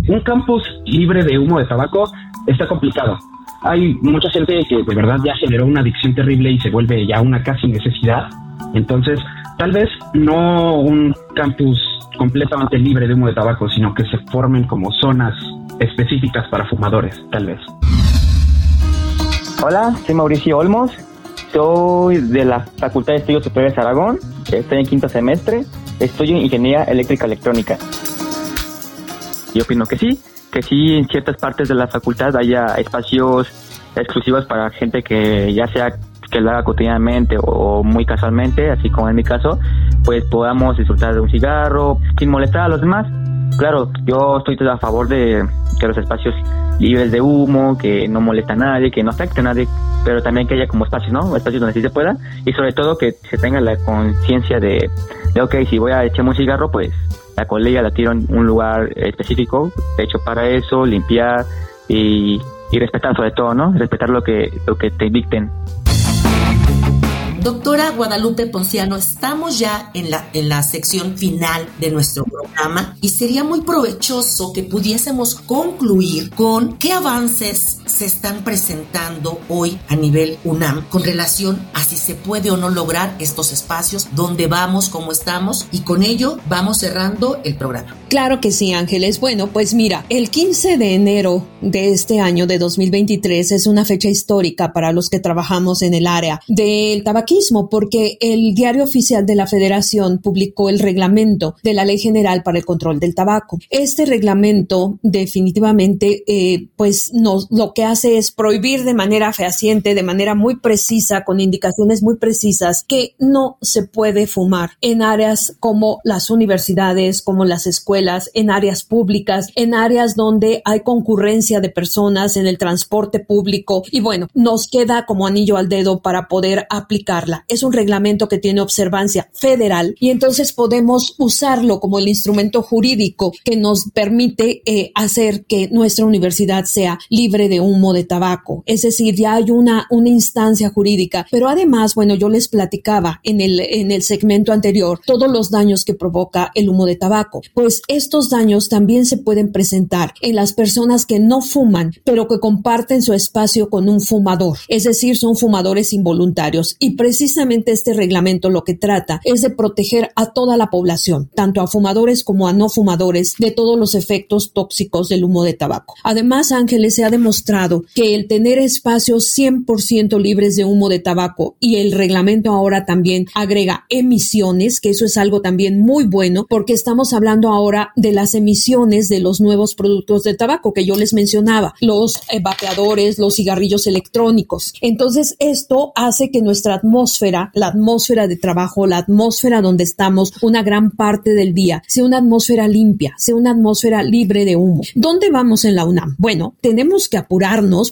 Un 0.07 0.21
campus 0.21 0.63
libre 0.85 1.25
de 1.25 1.39
humo 1.39 1.59
de 1.59 1.65
tabaco 1.65 2.05
está 2.47 2.69
complicado. 2.69 3.19
Hay 3.63 3.95
mucha 4.03 4.29
gente 4.29 4.61
que 4.69 4.83
de 4.83 4.95
verdad 4.95 5.17
ya 5.25 5.35
generó 5.37 5.65
una 5.65 5.81
adicción 5.81 6.15
terrible 6.15 6.51
y 6.51 6.59
se 6.61 6.69
vuelve 6.69 7.07
ya 7.07 7.23
una 7.23 7.43
casi 7.43 7.69
necesidad. 7.69 8.29
Entonces, 8.75 9.19
tal 9.57 9.73
vez 9.73 9.89
no 10.13 10.75
un 10.81 11.15
campus 11.35 11.81
completamente 12.19 12.77
libre 12.77 13.09
de 13.09 13.15
humo 13.15 13.29
de 13.29 13.35
tabaco, 13.35 13.67
sino 13.71 13.95
que 13.95 14.05
se 14.05 14.19
formen 14.31 14.65
como 14.65 14.93
zonas 14.93 15.35
específicas 15.81 16.47
para 16.51 16.67
fumadores, 16.67 17.19
tal 17.31 17.47
vez. 17.47 17.61
Hola, 19.65 19.95
soy 20.05 20.15
Mauricio 20.15 20.59
Olmos, 20.59 20.93
soy 21.51 22.19
de 22.19 22.45
la 22.45 22.61
Facultad 22.61 23.15
de 23.15 23.21
Estudios 23.21 23.45
Superiores 23.45 23.75
de 23.75 23.81
Aragón, 23.81 24.19
estoy 24.53 24.81
en 24.81 24.87
quinto 24.87 25.09
semestre, 25.09 25.65
estudio 25.99 26.37
en 26.37 26.43
Ingeniería 26.43 26.85
Eléctrica 26.85 27.25
Electrónica. 27.25 27.79
Y 29.55 29.61
opino 29.61 29.87
que 29.87 29.97
sí, 29.97 30.21
que 30.53 30.63
sí 30.63 30.97
en 30.97 31.07
ciertas 31.07 31.37
partes 31.37 31.69
de 31.69 31.75
la 31.75 31.87
facultad 31.87 32.37
haya 32.37 32.67
espacios 32.77 33.49
exclusivos 33.97 34.45
para 34.47 34.71
gente 34.71 35.03
que 35.03 35.53
ya 35.55 35.67
sea 35.69 35.97
que 36.31 36.41
lo 36.41 36.51
haga 36.51 36.65
cotidianamente 36.65 37.37
o 37.41 37.83
muy 37.85 38.05
casualmente, 38.05 38.71
así 38.71 38.91
como 38.91 39.09
en 39.09 39.17
mi 39.17 39.23
caso, 39.23 39.59
pues 40.05 40.25
podamos 40.25 40.77
disfrutar 40.77 41.15
de 41.15 41.21
un 41.21 41.31
cigarro 41.31 41.99
sin 42.19 42.31
molestar 42.31 42.63
a 42.63 42.69
los 42.69 42.81
demás. 42.81 43.07
Claro, 43.57 43.91
yo 44.05 44.39
estoy 44.39 44.57
a 44.67 44.79
favor 44.79 45.07
de 45.07 45.47
que 45.79 45.87
los 45.87 45.97
espacios 45.97 46.35
libres 46.81 47.13
de 47.13 47.21
humo, 47.21 47.79
que 47.79 48.09
no 48.09 48.21
molesta 48.21 48.55
a 48.55 48.57
nadie, 48.57 48.91
que 48.91 49.05
no 49.05 49.11
afecte 49.11 49.41
a 49.41 49.45
nadie, 49.45 49.69
pero 50.05 50.23
también 50.23 50.49
que 50.49 50.55
haya 50.55 50.67
como 50.67 50.85
espacios, 50.85 51.13
¿no? 51.13 51.37
Espacios 51.37 51.61
donde 51.61 51.75
sí 51.75 51.81
se 51.81 51.91
pueda 51.91 52.17
y 52.45 52.53
sobre 52.53 52.73
todo 52.73 52.99
que 52.99 53.13
se 53.31 53.39
tenga 53.39 53.61
la 53.61 53.77
conciencia 53.77 54.59
de, 54.59 54.91
de, 55.35 55.41
ok, 55.41 55.55
si 55.71 55.79
voy 55.79 55.93
a 55.93 56.05
echarme 56.05 56.31
un 56.31 56.37
cigarro, 56.37 56.71
pues 56.71 56.91
la 57.37 57.47
colega 57.47 57.83
la 57.83 57.91
tiro 57.91 58.13
en 58.13 58.27
un 58.29 58.47
lugar 58.47 58.91
específico, 58.97 59.73
hecho 59.99 60.19
para 60.25 60.49
eso, 60.49 60.85
limpiar 60.85 61.45
y, 61.89 62.41
y 62.71 62.79
respetar 62.79 63.15
sobre 63.15 63.33
todo, 63.33 63.55
¿no? 63.55 63.73
Respetar 63.73 64.11
lo 64.11 64.23
que, 64.23 64.51
lo 64.67 64.77
que 64.77 64.91
te 64.91 65.11
dicten. 65.11 65.51
Doctora 67.45 67.91
Guadalupe 67.91 68.47
Ponciano, 68.47 68.97
estamos 68.97 69.59
ya 69.59 69.91
en 69.93 70.11
la, 70.11 70.31
en 70.33 70.49
la 70.49 70.63
sección 70.63 71.19
final 71.19 71.69
de 71.79 71.91
nuestro 71.91 72.25
programa 72.25 72.97
y 73.03 73.11
sería 73.11 73.45
muy 73.45 73.61
provechoso 73.61 74.55
que 74.55 74.63
pudiésemos 74.63 75.35
concluir 75.35 76.31
con 76.31 76.79
qué 76.79 76.95
avances 76.95 77.81
se 77.87 78.05
están 78.05 78.45
presentando 78.45 79.41
hoy 79.49 79.79
a 79.89 79.97
nivel 79.97 80.39
UNAM 80.45 80.89
con 80.89 81.03
relación 81.05 81.67
a 81.75 81.85
si 81.85 81.97
se 81.97 82.15
puede 82.15 82.51
o 82.51 82.57
no 82.57 82.71
lograr 82.71 83.15
estos 83.19 83.53
espacios, 83.53 84.09
dónde 84.15 84.47
vamos, 84.47 84.89
cómo 84.89 85.13
estamos 85.13 85.67
y 85.73 85.81
con 85.81 86.03
ello 86.03 86.39
vamos 86.49 86.79
cerrando 86.79 87.41
el 87.45 87.57
programa. 87.57 87.97
Claro 88.09 88.41
que 88.41 88.53
sí, 88.53 88.73
Ángeles. 88.73 89.21
Bueno, 89.21 89.49
pues 89.49 89.75
mira, 89.75 90.07
el 90.09 90.31
15 90.31 90.79
de 90.79 90.95
enero 90.95 91.47
de 91.61 91.91
este 91.91 92.21
año 92.21 92.47
de 92.47 92.59
2023 92.59 93.53
es 93.53 93.67
una 93.67 93.85
fecha 93.85 94.09
histórica 94.09 94.73
para 94.73 94.93
los 94.93 95.09
que 95.09 95.19
trabajamos 95.19 95.83
en 95.83 95.95
el 95.95 96.07
área 96.07 96.41
del 96.49 97.03
tabaquismo 97.03 97.69
porque 97.69 98.17
el 98.21 98.55
diario 98.55 98.85
oficial 98.85 99.27
de 99.27 99.35
la 99.35 99.47
Federación 99.47 100.19
publicó 100.19 100.69
el 100.69 100.79
reglamento 100.79 101.57
de 101.63 101.75
la 101.75 101.85
Ley 101.85 101.99
General 101.99 102.43
para 102.43 102.59
el 102.59 102.65
Control 102.65 103.01
del 103.01 103.15
Tabaco. 103.15 103.59
Este 103.71 104.07
reglamento 104.07 104.99
definitivamente, 105.03 106.23
eh, 106.27 106.69
pues 106.77 107.13
nos, 107.13 107.49
lo 107.51 107.74
que 107.75 107.85
hace 107.85 108.19
es 108.19 108.33
prohibir 108.33 108.85
de 108.85 108.95
manera 108.95 109.33
fehaciente, 109.33 109.95
de 109.95 110.03
manera 110.03 110.35
muy 110.35 110.57
precisa, 110.57 111.25
con 111.25 111.41
indicaciones 111.41 112.03
muy 112.03 112.17
precisas, 112.17 112.85
que 112.85 113.15
no 113.19 113.59
se 113.61 113.83
puede 113.85 114.27
fumar 114.27 114.71
en 114.81 115.03
áreas 115.03 115.57
como 115.61 116.01
las 116.05 116.31
universidades, 116.31 117.23
como 117.23 117.45
las 117.45 117.67
escuelas, 117.67 118.31
en 118.35 118.51
áreas 118.51 118.85
públicas, 118.85 119.49
en 119.57 119.75
áreas 119.75 120.17
donde 120.17 120.63
hay 120.65 120.81
concurrencia 120.81 121.61
de 121.61 121.69
personas, 121.69 122.37
en 122.37 122.47
el 122.47 122.59
transporte 122.59 123.21
público. 123.21 123.83
Y 123.91 124.01
bueno, 124.01 124.29
nos 124.35 124.69
queda 124.69 125.07
como 125.07 125.27
anillo 125.27 125.57
al 125.57 125.69
dedo 125.69 126.01
para 126.01 126.29
poder 126.29 126.67
aplicar 126.71 126.95
es 127.49 127.63
un 127.63 127.73
reglamento 127.73 128.29
que 128.29 128.39
tiene 128.39 128.61
observancia 128.61 129.29
federal 129.33 129.95
y 129.99 130.11
entonces 130.11 130.53
podemos 130.53 131.15
usarlo 131.19 131.81
como 131.81 131.99
el 131.99 132.09
instrumento 132.09 132.63
jurídico 132.63 133.33
que 133.45 133.57
nos 133.57 133.91
permite 133.93 134.63
eh, 134.65 134.93
hacer 134.95 135.45
que 135.45 135.69
nuestra 135.69 136.05
universidad 136.05 136.65
sea 136.65 136.99
libre 137.09 137.49
de 137.49 137.61
humo 137.65 137.93
de 137.93 138.05
tabaco. 138.05 138.63
Es 138.67 138.83
decir, 138.83 139.15
ya 139.15 139.35
hay 139.35 139.51
una, 139.51 139.87
una 139.91 140.09
instancia 140.09 140.71
jurídica, 140.71 141.27
pero 141.31 141.49
además, 141.49 141.95
bueno, 141.95 142.15
yo 142.15 142.29
les 142.29 142.49
platicaba 142.49 143.21
en 143.23 143.41
el, 143.41 143.61
en 143.61 143.91
el 143.91 144.03
segmento 144.03 144.53
anterior 144.53 145.01
todos 145.05 145.31
los 145.31 145.51
daños 145.51 145.85
que 145.85 145.95
provoca 145.95 146.51
el 146.55 146.69
humo 146.69 146.87
de 146.87 146.97
tabaco. 146.97 147.43
Pues 147.55 147.83
estos 147.89 148.31
daños 148.31 148.69
también 148.69 149.07
se 149.07 149.17
pueden 149.17 149.53
presentar 149.53 150.15
en 150.21 150.37
las 150.37 150.53
personas 150.53 151.07
que 151.07 151.19
no 151.21 151.41
fuman, 151.41 151.93
pero 152.05 152.29
que 152.29 152.41
comparten 152.41 153.03
su 153.03 153.13
espacio 153.13 153.71
con 153.71 153.89
un 153.89 154.01
fumador. 154.01 154.59
Es 154.69 154.85
decir, 154.85 155.17
son 155.17 155.37
fumadores 155.37 155.93
involuntarios 155.93 156.77
y 156.79 156.97
precisamente 156.97 157.73
este 157.73 157.95
reglamento 157.95 158.51
lo 158.51 158.65
que 158.65 158.75
trata 158.75 159.21
es 159.25 159.43
de 159.43 159.51
proteger 159.51 160.11
a 160.17 160.33
toda 160.33 160.57
la 160.57 160.71
población, 160.71 161.31
tanto 161.35 161.61
a 161.61 161.67
fumadores 161.67 162.25
como 162.25 162.49
a 162.49 162.53
no 162.53 162.69
fumadores, 162.69 163.35
de 163.39 163.51
todos 163.51 163.79
los 163.79 163.95
efectos 163.95 164.53
tóxicos 164.53 165.09
del 165.09 165.25
humo 165.25 165.45
de 165.45 165.55
tabaco. 165.55 165.95
Además, 166.03 166.53
Ángeles, 166.53 166.95
se 166.95 167.05
ha 167.05 167.11
demostrado 167.11 167.54
que 167.95 168.15
el 168.15 168.27
tener 168.27 168.59
espacios 168.59 169.33
100% 169.37 170.21
libres 170.21 170.57
de 170.57 170.65
humo 170.65 170.89
de 170.89 170.99
tabaco 170.99 171.57
y 171.61 171.77
el 171.77 171.93
reglamento 171.93 172.53
ahora 172.53 172.85
también 172.85 173.27
agrega 173.35 173.85
emisiones, 173.89 174.81
que 174.81 174.91
eso 174.91 175.05
es 175.05 175.17
algo 175.17 175.41
también 175.41 175.81
muy 175.81 176.05
bueno, 176.05 176.47
porque 176.49 176.73
estamos 176.73 177.13
hablando 177.13 177.49
ahora 177.49 177.93
de 177.97 178.13
las 178.13 178.35
emisiones 178.35 179.09
de 179.09 179.21
los 179.21 179.41
nuevos 179.41 179.75
productos 179.75 180.23
de 180.23 180.35
tabaco 180.35 180.73
que 180.73 180.85
yo 180.85 180.97
les 180.97 181.15
mencionaba, 181.15 181.75
los 181.81 182.21
vapeadores, 182.43 183.19
los 183.19 183.37
cigarrillos 183.37 183.87
electrónicos. 183.87 184.73
Entonces, 184.81 185.37
esto 185.39 185.93
hace 185.95 186.31
que 186.31 186.43
nuestra 186.43 186.75
atmósfera 186.75 187.51
la 187.55 187.69
atmósfera 187.69 188.27
de 188.27 188.37
trabajo, 188.37 188.87
la 188.87 188.99
atmósfera 188.99 189.61
donde 189.61 189.85
estamos 189.85 190.33
una 190.43 190.63
gran 190.63 190.91
parte 190.91 191.35
del 191.35 191.55
día, 191.55 191.83
sea 191.87 192.05
una 192.05 192.19
atmósfera 192.19 192.69
limpia, 192.69 193.15
sea 193.19 193.35
una 193.35 193.53
atmósfera 193.53 194.03
libre 194.03 194.45
de 194.45 194.57
humo. 194.57 194.83
¿Dónde 194.95 195.31
vamos 195.31 195.65
en 195.65 195.75
la 195.75 195.85
UNAM? 195.85 196.17
Bueno, 196.19 196.55
tenemos 196.61 197.09
que 197.09 197.19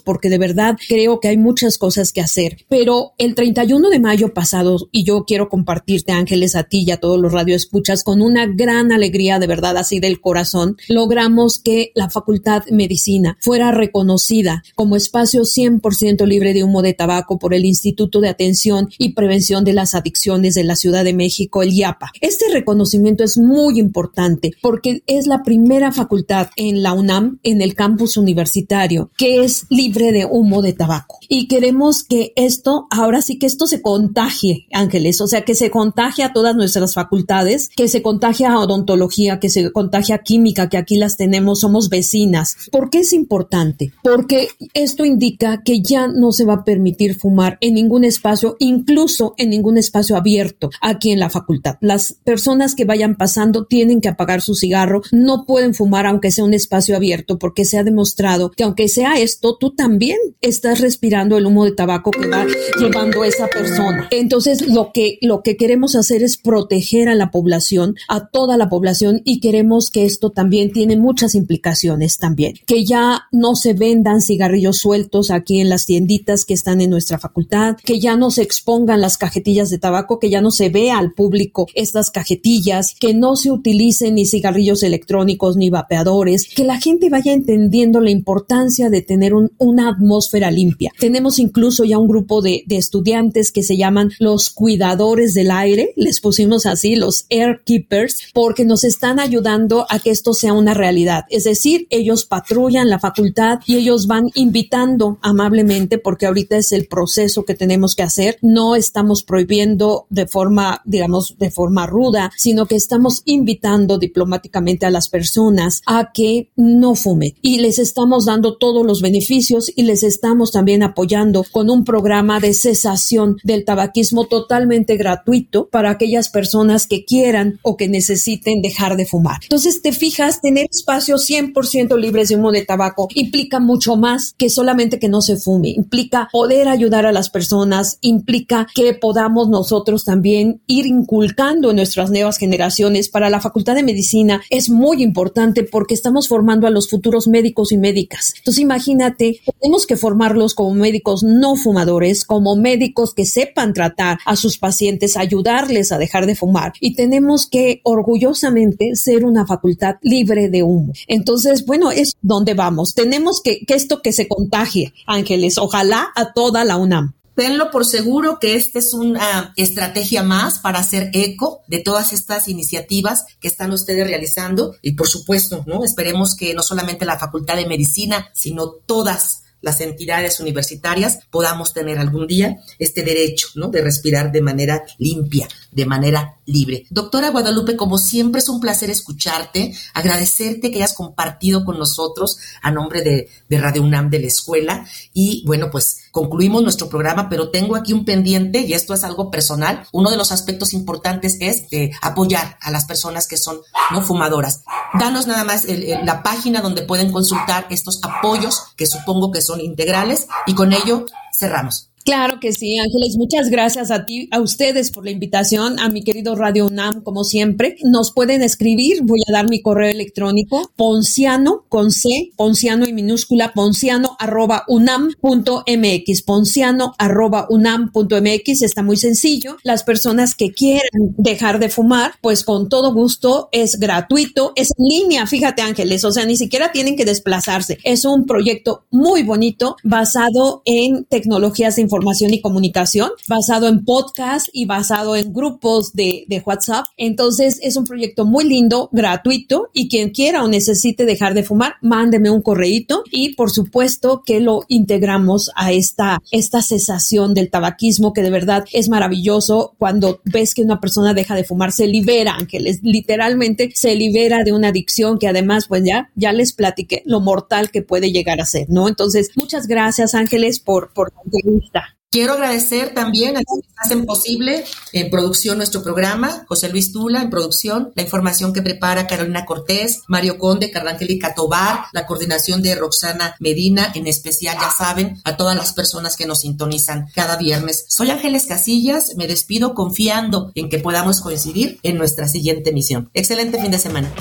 porque 0.03 0.29
de 0.29 0.37
verdad 0.37 0.77
creo 0.87 1.19
que 1.19 1.27
hay 1.27 1.37
muchas 1.37 1.77
cosas 1.77 2.11
que 2.11 2.21
hacer, 2.21 2.57
pero 2.69 3.13
el 3.17 3.35
31 3.35 3.89
de 3.89 3.99
mayo 3.99 4.33
pasado, 4.33 4.77
y 4.91 5.03
yo 5.03 5.25
quiero 5.25 5.47
compartirte, 5.47 6.11
Ángeles, 6.11 6.55
a 6.55 6.63
ti 6.63 6.83
y 6.85 6.91
a 6.91 6.97
todos 6.97 7.19
los 7.19 7.31
radioescuchas, 7.31 8.03
con 8.03 8.21
una 8.21 8.47
gran 8.47 8.91
alegría 8.91 9.39
de 9.39 9.47
verdad 9.47 9.77
así 9.77 9.99
del 9.99 10.21
corazón, 10.21 10.77
logramos 10.87 11.59
que 11.59 11.91
la 11.93 12.09
Facultad 12.09 12.65
de 12.65 12.71
Medicina 12.71 13.37
fuera 13.39 13.71
reconocida 13.71 14.63
como 14.75 14.95
espacio 14.95 15.41
100% 15.41 16.25
libre 16.25 16.53
de 16.53 16.63
humo 16.63 16.81
de 16.81 16.93
tabaco 16.93 17.37
por 17.37 17.53
el 17.53 17.65
Instituto 17.65 18.21
de 18.21 18.29
Atención 18.29 18.89
y 18.97 19.13
Prevención 19.13 19.63
de 19.63 19.73
las 19.73 19.93
Adicciones 19.93 20.55
de 20.55 20.63
la 20.63 20.75
Ciudad 20.75 21.03
de 21.03 21.13
México, 21.13 21.61
el 21.61 21.73
IAPA. 21.73 22.11
Este 22.21 22.45
reconocimiento 22.51 23.23
es 23.23 23.37
muy 23.37 23.79
importante 23.79 24.51
porque 24.61 25.03
es 25.05 25.27
la 25.27 25.43
primera 25.43 25.91
facultad 25.91 26.49
en 26.55 26.81
la 26.81 26.93
UNAM, 26.93 27.39
en 27.43 27.61
el 27.61 27.75
campus 27.75 28.17
universitario, 28.17 29.11
que 29.15 29.42
es 29.43 29.65
libre 29.69 30.11
de 30.11 30.25
humo 30.25 30.61
de 30.61 30.73
tabaco. 30.73 31.19
Y 31.29 31.47
queremos 31.47 32.03
que 32.03 32.33
esto, 32.35 32.87
ahora 32.89 33.21
sí 33.21 33.39
que 33.39 33.45
esto 33.45 33.67
se 33.67 33.81
contagie, 33.81 34.67
Ángeles, 34.71 35.21
o 35.21 35.27
sea, 35.27 35.43
que 35.43 35.55
se 35.55 35.71
contagie 35.71 36.23
a 36.23 36.33
todas 36.33 36.55
nuestras 36.55 36.93
facultades, 36.93 37.69
que 37.75 37.87
se 37.87 38.01
contagie 38.01 38.45
a 38.45 38.59
odontología, 38.59 39.39
que 39.39 39.49
se 39.49 39.71
contagie 39.71 40.13
a 40.13 40.19
química, 40.19 40.69
que 40.69 40.77
aquí 40.77 40.97
las 40.97 41.17
tenemos, 41.17 41.61
somos 41.61 41.89
vecinas. 41.89 42.55
¿Por 42.71 42.89
qué 42.89 42.99
es 42.99 43.13
importante? 43.13 43.93
Porque 44.03 44.49
esto 44.73 45.05
indica 45.05 45.63
que 45.63 45.81
ya 45.81 46.07
no 46.07 46.31
se 46.31 46.45
va 46.45 46.53
a 46.55 46.63
permitir 46.63 47.15
fumar 47.15 47.57
en 47.61 47.75
ningún 47.75 48.03
espacio, 48.03 48.55
incluso 48.59 49.33
en 49.37 49.49
ningún 49.49 49.77
espacio 49.77 50.15
abierto 50.15 50.69
aquí 50.81 51.11
en 51.11 51.19
la 51.19 51.29
facultad. 51.29 51.75
Las 51.81 52.13
personas 52.23 52.75
que 52.75 52.85
vayan 52.85 53.15
pasando 53.15 53.65
tienen 53.65 54.01
que 54.01 54.09
apagar 54.09 54.41
su 54.41 54.55
cigarro, 54.55 55.01
no 55.11 55.45
pueden 55.45 55.73
fumar 55.73 56.05
aunque 56.05 56.31
sea 56.31 56.45
un 56.45 56.53
espacio 56.53 56.95
abierto 56.95 57.39
porque 57.39 57.65
se 57.65 57.77
ha 57.77 57.83
demostrado 57.83 58.51
que 58.51 58.63
aunque 58.63 58.87
sea 58.87 59.13
esto, 59.33 59.57
tú 59.59 59.71
también 59.71 60.17
estás 60.41 60.79
respirando 60.79 61.37
el 61.37 61.45
humo 61.45 61.65
de 61.65 61.71
tabaco 61.71 62.11
que 62.11 62.27
va 62.27 62.45
llevando 62.79 63.23
esa 63.23 63.47
persona. 63.47 64.07
Entonces, 64.11 64.67
lo 64.67 64.91
que, 64.93 65.17
lo 65.21 65.41
que 65.41 65.57
queremos 65.57 65.95
hacer 65.95 66.23
es 66.23 66.37
proteger 66.37 67.09
a 67.09 67.15
la 67.15 67.31
población, 67.31 67.95
a 68.07 68.27
toda 68.27 68.57
la 68.57 68.69
población 68.69 69.21
y 69.25 69.39
queremos 69.39 69.89
que 69.89 70.05
esto 70.05 70.29
también 70.29 70.71
tiene 70.71 70.97
muchas 70.97 71.33
implicaciones 71.33 72.17
también. 72.17 72.53
Que 72.67 72.85
ya 72.85 73.23
no 73.31 73.55
se 73.55 73.73
vendan 73.73 74.21
cigarrillos 74.21 74.77
sueltos 74.77 75.31
aquí 75.31 75.59
en 75.59 75.69
las 75.69 75.85
tienditas 75.85 76.45
que 76.45 76.53
están 76.53 76.81
en 76.81 76.91
nuestra 76.91 77.17
facultad, 77.17 77.77
que 77.83 77.99
ya 77.99 78.15
no 78.15 78.29
se 78.29 78.43
expongan 78.43 79.01
las 79.01 79.17
cajetillas 79.17 79.69
de 79.69 79.79
tabaco, 79.79 80.19
que 80.19 80.29
ya 80.29 80.41
no 80.41 80.51
se 80.51 80.69
vea 80.69 80.99
al 80.99 81.13
público 81.13 81.67
estas 81.73 82.11
cajetillas, 82.11 82.95
que 82.99 83.13
no 83.13 83.35
se 83.35 83.51
utilicen 83.51 84.15
ni 84.15 84.25
cigarrillos 84.25 84.83
electrónicos 84.83 85.57
ni 85.57 85.69
vapeadores, 85.71 86.47
que 86.53 86.63
la 86.63 86.79
gente 86.79 87.09
vaya 87.09 87.33
entendiendo 87.33 87.99
la 87.99 88.11
importancia 88.11 88.89
de 88.89 89.01
tener 89.01 89.22
una 89.33 89.89
atmósfera 89.89 90.51
limpia. 90.51 90.91
Tenemos 90.99 91.39
incluso 91.39 91.83
ya 91.83 91.97
un 91.97 92.07
grupo 92.07 92.41
de, 92.41 92.63
de 92.65 92.77
estudiantes 92.77 93.51
que 93.51 93.63
se 93.63 93.77
llaman 93.77 94.11
los 94.19 94.49
cuidadores 94.49 95.33
del 95.33 95.51
aire, 95.51 95.93
les 95.95 96.19
pusimos 96.19 96.65
así, 96.65 96.95
los 96.95 97.25
air 97.29 97.61
keepers, 97.65 98.29
porque 98.33 98.65
nos 98.65 98.83
están 98.83 99.19
ayudando 99.19 99.85
a 99.89 99.99
que 99.99 100.09
esto 100.09 100.33
sea 100.33 100.53
una 100.53 100.73
realidad. 100.73 101.25
Es 101.29 101.43
decir, 101.43 101.87
ellos 101.89 102.25
patrullan 102.25 102.89
la 102.89 102.99
facultad 102.99 103.59
y 103.65 103.75
ellos 103.75 104.07
van 104.07 104.29
invitando 104.35 105.17
amablemente, 105.21 105.97
porque 105.97 106.25
ahorita 106.25 106.57
es 106.57 106.71
el 106.71 106.87
proceso 106.87 107.45
que 107.45 107.55
tenemos 107.55 107.95
que 107.95 108.03
hacer, 108.03 108.37
no 108.41 108.75
estamos 108.75 109.23
prohibiendo 109.23 110.05
de 110.09 110.27
forma, 110.27 110.81
digamos, 110.85 111.35
de 111.37 111.51
forma 111.51 111.85
ruda, 111.85 112.31
sino 112.37 112.65
que 112.65 112.75
estamos 112.75 113.21
invitando 113.25 113.97
diplomáticamente 113.97 114.85
a 114.85 114.91
las 114.91 115.09
personas 115.09 115.81
a 115.85 116.11
que 116.13 116.49
no 116.55 116.95
fumen 116.95 117.33
y 117.41 117.59
les 117.59 117.79
estamos 117.79 118.25
dando 118.25 118.57
todos 118.57 118.85
los 118.85 119.01
beneficios 119.03 119.71
y 119.75 119.83
les 119.83 120.01
estamos 120.01 120.51
también 120.51 120.81
apoyando 120.81 121.45
con 121.51 121.69
un 121.69 121.85
programa 121.85 122.39
de 122.39 122.55
cesación 122.55 123.37
del 123.43 123.65
tabaquismo 123.65 124.25
totalmente 124.25 124.97
gratuito 124.97 125.67
para 125.69 125.91
aquellas 125.91 126.29
personas 126.29 126.87
que 126.87 127.05
quieran 127.05 127.59
o 127.61 127.77
que 127.77 127.87
necesiten 127.87 128.63
dejar 128.63 128.97
de 128.97 129.05
fumar. 129.05 129.37
Entonces, 129.43 129.83
te 129.83 129.91
fijas, 129.91 130.41
tener 130.41 130.67
espacios 130.71 131.29
100% 131.29 131.99
libres 131.99 132.29
de 132.29 132.35
humo 132.35 132.51
de 132.51 132.65
tabaco 132.65 133.07
implica 133.13 133.59
mucho 133.59 133.95
más 133.95 134.33
que 134.37 134.49
solamente 134.49 134.97
que 134.97 135.09
no 135.09 135.21
se 135.21 135.37
fume, 135.37 135.69
implica 135.69 136.29
poder 136.31 136.67
ayudar 136.67 137.05
a 137.05 137.11
las 137.11 137.29
personas, 137.29 137.99
implica 138.01 138.67
que 138.73 138.93
podamos 138.93 139.49
nosotros 139.49 140.05
también 140.05 140.61
ir 140.67 140.85
inculcando 140.85 141.69
en 141.69 141.75
nuestras 141.75 142.09
nuevas 142.09 142.37
generaciones. 142.37 143.09
Para 143.09 143.29
la 143.29 143.41
Facultad 143.41 143.75
de 143.75 143.83
Medicina 143.83 144.41
es 144.49 144.69
muy 144.69 145.03
importante 145.03 145.63
porque 145.63 145.93
estamos 145.93 146.27
formando 146.27 146.67
a 146.67 146.69
los 146.69 146.89
futuros 146.89 147.27
médicos 147.27 147.71
y 147.71 147.77
médicas. 147.77 148.33
Entonces, 148.37 148.61
imagínate, 148.61 148.92
tenemos 148.97 149.85
que 149.85 149.95
formarlos 149.95 150.53
como 150.53 150.73
médicos 150.73 151.23
no 151.23 151.55
fumadores, 151.55 152.25
como 152.25 152.55
médicos 152.55 153.13
que 153.13 153.25
sepan 153.25 153.73
tratar 153.73 154.19
a 154.25 154.35
sus 154.35 154.57
pacientes, 154.57 155.17
ayudarles 155.17 155.91
a 155.91 155.97
dejar 155.97 156.25
de 156.25 156.35
fumar. 156.35 156.73
Y 156.79 156.95
tenemos 156.95 157.47
que 157.47 157.81
orgullosamente 157.83 158.95
ser 158.95 159.25
una 159.25 159.45
facultad 159.45 159.95
libre 160.01 160.49
de 160.49 160.63
humo. 160.63 160.93
Entonces, 161.07 161.65
bueno, 161.65 161.91
es 161.91 162.13
donde 162.21 162.53
vamos. 162.53 162.93
Tenemos 162.93 163.41
que, 163.41 163.65
que 163.65 163.75
esto 163.75 164.01
que 164.01 164.13
se 164.13 164.27
contagie, 164.27 164.93
Ángeles, 165.05 165.57
ojalá 165.57 166.09
a 166.15 166.33
toda 166.33 166.63
la 166.63 166.77
UNAM 166.77 167.13
tenlo 167.35 167.71
por 167.71 167.85
seguro 167.85 168.39
que 168.39 168.55
esta 168.55 168.79
es 168.79 168.93
una 168.93 169.53
estrategia 169.55 170.23
más 170.23 170.59
para 170.59 170.79
hacer 170.79 171.09
eco 171.13 171.61
de 171.67 171.79
todas 171.79 172.13
estas 172.13 172.47
iniciativas 172.47 173.25
que 173.39 173.47
están 173.47 173.71
ustedes 173.71 174.07
realizando 174.07 174.75
y 174.81 174.93
por 174.93 175.07
supuesto, 175.07 175.63
¿no? 175.67 175.83
Esperemos 175.83 176.35
que 176.35 176.53
no 176.53 176.63
solamente 176.63 177.05
la 177.05 177.19
Facultad 177.19 177.55
de 177.55 177.67
Medicina, 177.67 178.29
sino 178.33 178.67
todas 178.69 179.42
las 179.63 179.81
entidades 179.81 180.39
universitarias 180.39 181.19
podamos 181.31 181.73
tener 181.73 181.97
algún 181.97 182.27
día 182.27 182.57
este 182.77 183.01
derecho, 183.01 183.47
¿no? 183.55 183.69
De 183.69 183.81
respirar 183.81 184.31
de 184.31 184.41
manera 184.41 184.83
limpia, 184.99 185.47
de 185.71 185.85
manera 185.85 186.37
libre. 186.45 186.85
Doctora 186.89 187.29
Guadalupe, 187.29 187.77
como 187.77 187.97
siempre 187.97 188.39
es 188.39 188.49
un 188.49 188.59
placer 188.59 188.89
escucharte, 188.89 189.73
agradecerte 189.93 190.69
que 190.69 190.77
hayas 190.77 190.93
compartido 190.93 191.63
con 191.63 191.79
nosotros 191.79 192.37
a 192.61 192.71
nombre 192.71 193.01
de, 193.01 193.29
de 193.49 193.57
Radio 193.57 193.81
UNAM 193.81 194.09
de 194.09 194.19
la 194.19 194.27
escuela 194.27 194.85
y 195.13 195.43
bueno, 195.47 195.71
pues 195.71 196.09
concluimos 196.11 196.61
nuestro 196.61 196.89
programa, 196.89 197.29
pero 197.29 197.49
tengo 197.49 197.75
aquí 197.75 197.93
un 197.93 198.05
pendiente 198.05 198.59
y 198.59 198.73
esto 198.73 198.93
es 198.93 199.03
algo 199.03 199.31
personal. 199.31 199.87
Uno 199.93 200.11
de 200.11 200.17
los 200.17 200.31
aspectos 200.31 200.73
importantes 200.73 201.37
es 201.39 201.65
eh, 201.71 201.91
apoyar 202.01 202.57
a 202.61 202.69
las 202.69 202.85
personas 202.85 203.27
que 203.27 203.37
son 203.37 203.61
no 203.91 204.01
fumadoras. 204.01 204.61
Danos 204.99 205.25
nada 205.25 205.43
más 205.43 205.65
la 205.65 206.21
página 206.21 206.61
donde 206.61 206.83
pueden 206.83 207.11
consultar 207.11 207.65
estos 207.69 207.99
apoyos 208.03 208.61
que 208.75 208.85
supongo 208.85 209.31
que 209.31 209.41
son 209.41 209.52
integrales 209.59 210.27
y 210.45 210.55
con 210.55 210.73
ello 210.73 211.05
cerramos. 211.37 211.92
Claro 212.05 212.39
que 212.41 212.51
sí, 212.51 212.77
Ángeles. 212.77 213.15
Muchas 213.17 213.49
gracias 213.49 213.89
a 213.89 214.05
ti, 214.05 214.27
a 214.31 214.41
ustedes 214.41 214.91
por 214.91 215.05
la 215.05 215.11
invitación, 215.11 215.79
a 215.79 215.87
mi 215.87 216.03
querido 216.03 216.35
Radio 216.35 216.65
UNAM, 216.65 217.01
como 217.01 217.23
siempre. 217.23 217.77
Nos 217.83 218.11
pueden 218.11 218.41
escribir, 218.41 219.03
voy 219.03 219.21
a 219.25 219.31
dar 219.31 219.49
mi 219.49 219.61
correo 219.61 219.89
electrónico, 219.89 220.69
ponciano, 220.75 221.63
con 221.69 221.91
C, 221.91 222.31
ponciano 222.35 222.85
y 222.85 222.91
minúscula, 222.91 223.53
ponciano 223.53 224.17
arroba 224.19 224.65
unam.mx, 224.67 226.21
ponciano 226.23 226.93
arroba 226.97 227.47
unam.mx, 227.49 228.61
está 228.61 228.83
muy 228.83 228.97
sencillo. 228.97 229.55
Las 229.63 229.83
personas 229.83 230.35
que 230.35 230.51
quieran 230.51 231.15
dejar 231.17 231.57
de 231.59 231.69
fumar, 231.69 232.15
pues 232.19 232.43
con 232.43 232.67
todo 232.67 232.93
gusto, 232.93 233.47
es 233.53 233.79
gratuito, 233.79 234.51
es 234.57 234.71
en 234.77 234.85
línea, 234.89 235.25
fíjate 235.25 235.61
Ángeles, 235.61 236.03
o 236.03 236.11
sea, 236.11 236.25
ni 236.25 236.35
siquiera 236.35 236.73
tienen 236.73 236.97
que 236.97 237.05
desplazarse. 237.05 237.77
Es 237.85 238.03
un 238.03 238.25
proyecto 238.25 238.83
muy 238.91 239.23
bonito 239.23 239.77
basado 239.83 240.63
en 240.65 241.05
tecnologías 241.05 241.77
de 241.77 241.83
información 241.83 241.92
y 242.31 242.41
comunicación, 242.41 243.11
basado 243.27 243.67
en 243.67 243.85
podcast 243.85 244.47
y 244.51 244.65
basado 244.65 245.15
en 245.15 245.33
grupos 245.33 245.93
de, 245.93 246.25
WhatsApp. 246.45 246.85
Entonces 246.97 247.59
es 247.61 247.77
un 247.77 247.85
proyecto 247.85 248.25
muy 248.25 248.43
lindo, 248.43 248.89
gratuito 248.91 249.69
y 249.73 249.87
quien 249.87 250.09
quiera 250.09 250.43
o 250.43 250.47
necesite 250.47 251.05
dejar 251.05 251.33
de 251.33 251.43
fumar, 251.43 251.75
mándeme 251.81 252.29
un 252.29 252.41
correíto 252.41 253.03
y 253.11 253.35
por 253.35 253.51
supuesto 253.51 254.23
que 254.25 254.39
lo 254.39 254.61
integramos 254.67 255.51
a 255.55 255.71
esta, 255.71 256.19
esta 256.31 256.61
cesación 256.61 257.33
del 257.33 257.49
tabaquismo 257.49 258.11
que 258.11 258.23
de 258.23 258.29
verdad 258.29 258.65
es 258.73 258.89
maravilloso 258.89 259.75
cuando 259.77 260.19
ves 260.25 260.53
que 260.53 260.63
una 260.63 260.81
persona 260.81 261.13
deja 261.13 261.35
de 261.35 261.43
fumar, 261.43 261.71
se 261.71 261.87
libera, 261.87 262.35
Ángeles, 262.35 262.79
literalmente 262.81 263.71
se 263.73 263.95
libera 263.95 264.43
de 264.43 264.51
una 264.53 264.69
adicción 264.69 265.17
que 265.17 265.27
además 265.27 265.67
pues 265.67 265.83
ya, 265.85 266.09
ya 266.15 266.33
les 266.33 266.53
platiqué 266.53 267.03
lo 267.05 267.21
mortal 267.21 267.71
que 267.71 267.83
puede 267.83 268.11
llegar 268.11 268.41
a 268.41 268.45
ser, 268.45 268.69
¿no? 268.69 268.87
Entonces, 268.89 269.29
muchas 269.35 269.67
gracias 269.67 270.15
Ángeles 270.15 270.59
por, 270.59 270.91
por 270.93 271.13
entrevista. 271.23 271.82
Quiero 272.13 272.33
agradecer 272.33 272.93
también 272.93 273.37
a 273.37 273.41
quienes 273.41 273.65
hacen 273.75 274.05
posible 274.05 274.63
en 274.91 275.09
producción 275.09 275.57
nuestro 275.57 275.81
programa, 275.81 276.45
José 276.47 276.69
Luis 276.69 276.91
Tula 276.91 277.23
en 277.23 277.31
producción, 277.31 277.91
la 277.95 278.03
información 278.03 278.53
que 278.53 278.61
prepara 278.61 279.07
Carolina 279.07 279.47
Cortés, 279.47 280.03
Mario 280.07 280.37
Conde, 280.37 280.69
Carlangélica 280.69 281.33
Tobar, 281.33 281.85
la 281.91 282.05
coordinación 282.05 282.61
de 282.61 282.75
Roxana 282.75 283.33
Medina, 283.39 283.91
en 283.95 284.05
especial, 284.05 284.55
ya 284.61 284.69
saben, 284.69 285.21
a 285.23 285.37
todas 285.37 285.57
las 285.57 285.73
personas 285.73 286.15
que 286.15 286.27
nos 286.27 286.41
sintonizan 286.41 287.07
cada 287.15 287.35
viernes. 287.35 287.85
Soy 287.87 288.11
Ángeles 288.11 288.45
Casillas, 288.45 289.15
me 289.17 289.25
despido 289.25 289.73
confiando 289.73 290.51
en 290.53 290.69
que 290.69 290.77
podamos 290.77 291.19
coincidir 291.19 291.79
en 291.81 291.97
nuestra 291.97 292.27
siguiente 292.27 292.69
emisión. 292.69 293.09
Excelente 293.15 293.59
fin 293.59 293.71
de 293.71 293.79
semana. 293.79 294.13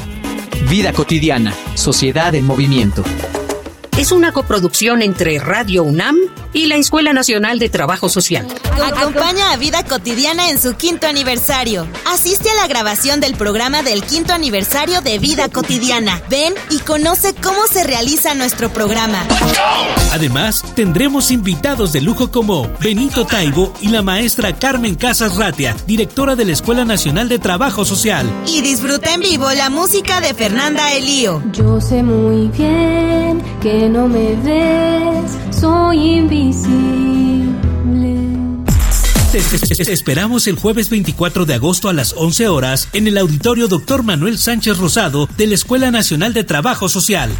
Vida 0.70 0.94
cotidiana, 0.94 1.54
sociedad 1.74 2.34
en 2.34 2.46
movimiento 2.46 3.04
es 3.98 4.10
una 4.10 4.32
coproducción 4.32 5.02
entre 5.02 5.38
Radio 5.38 5.82
UNAM 5.84 6.16
y 6.52 6.66
la 6.66 6.76
Escuela 6.76 7.12
Nacional 7.12 7.58
de 7.58 7.68
Trabajo 7.68 8.08
Social. 8.08 8.46
Acompaña 8.82 9.52
a 9.52 9.56
Vida 9.56 9.84
Cotidiana 9.84 10.50
en 10.50 10.58
su 10.58 10.74
quinto 10.74 11.06
aniversario. 11.06 11.86
Asiste 12.06 12.50
a 12.50 12.54
la 12.54 12.66
grabación 12.66 13.20
del 13.20 13.34
programa 13.34 13.82
del 13.82 14.02
quinto 14.02 14.32
aniversario 14.32 15.00
de 15.02 15.18
Vida 15.18 15.48
Cotidiana. 15.48 16.22
Ven 16.28 16.54
y 16.70 16.78
conoce 16.80 17.34
cómo 17.34 17.66
se 17.70 17.84
realiza 17.84 18.34
nuestro 18.34 18.70
programa. 18.70 19.24
Además, 20.12 20.64
tendremos 20.74 21.30
invitados 21.30 21.92
de 21.92 22.00
lujo 22.00 22.30
como 22.30 22.68
Benito 22.80 23.24
Taibo 23.24 23.72
y 23.80 23.88
la 23.88 24.02
maestra 24.02 24.54
Carmen 24.54 24.94
Casas 24.94 25.36
Ratia, 25.36 25.76
directora 25.86 26.34
de 26.34 26.44
la 26.44 26.52
Escuela 26.52 26.84
Nacional 26.84 27.28
de 27.28 27.38
Trabajo 27.38 27.84
Social. 27.84 28.28
Y 28.46 28.62
disfruta 28.62 29.14
en 29.14 29.20
vivo 29.20 29.50
la 29.52 29.70
música 29.70 30.20
de 30.20 30.34
Fernanda 30.34 30.92
Elío. 30.92 31.42
Yo 31.52 31.80
sé 31.80 32.02
muy 32.02 32.48
bien 32.48 33.42
que 33.62 33.81
no 33.88 34.08
me 34.08 34.36
ves, 34.36 35.32
soy 35.50 36.18
invisible. 36.18 37.02
Te 39.32 39.92
esperamos 39.92 40.46
el 40.46 40.56
jueves 40.56 40.90
24 40.90 41.46
de 41.46 41.54
agosto 41.54 41.88
a 41.88 41.92
las 41.92 42.14
11 42.16 42.48
horas 42.48 42.88
en 42.92 43.06
el 43.06 43.16
auditorio 43.18 43.68
Dr. 43.68 44.02
Manuel 44.02 44.38
Sánchez 44.38 44.78
Rosado 44.78 45.28
de 45.36 45.46
la 45.46 45.54
Escuela 45.54 45.90
Nacional 45.90 46.34
de 46.34 46.44
Trabajo 46.44 46.88
Social. 46.88 47.30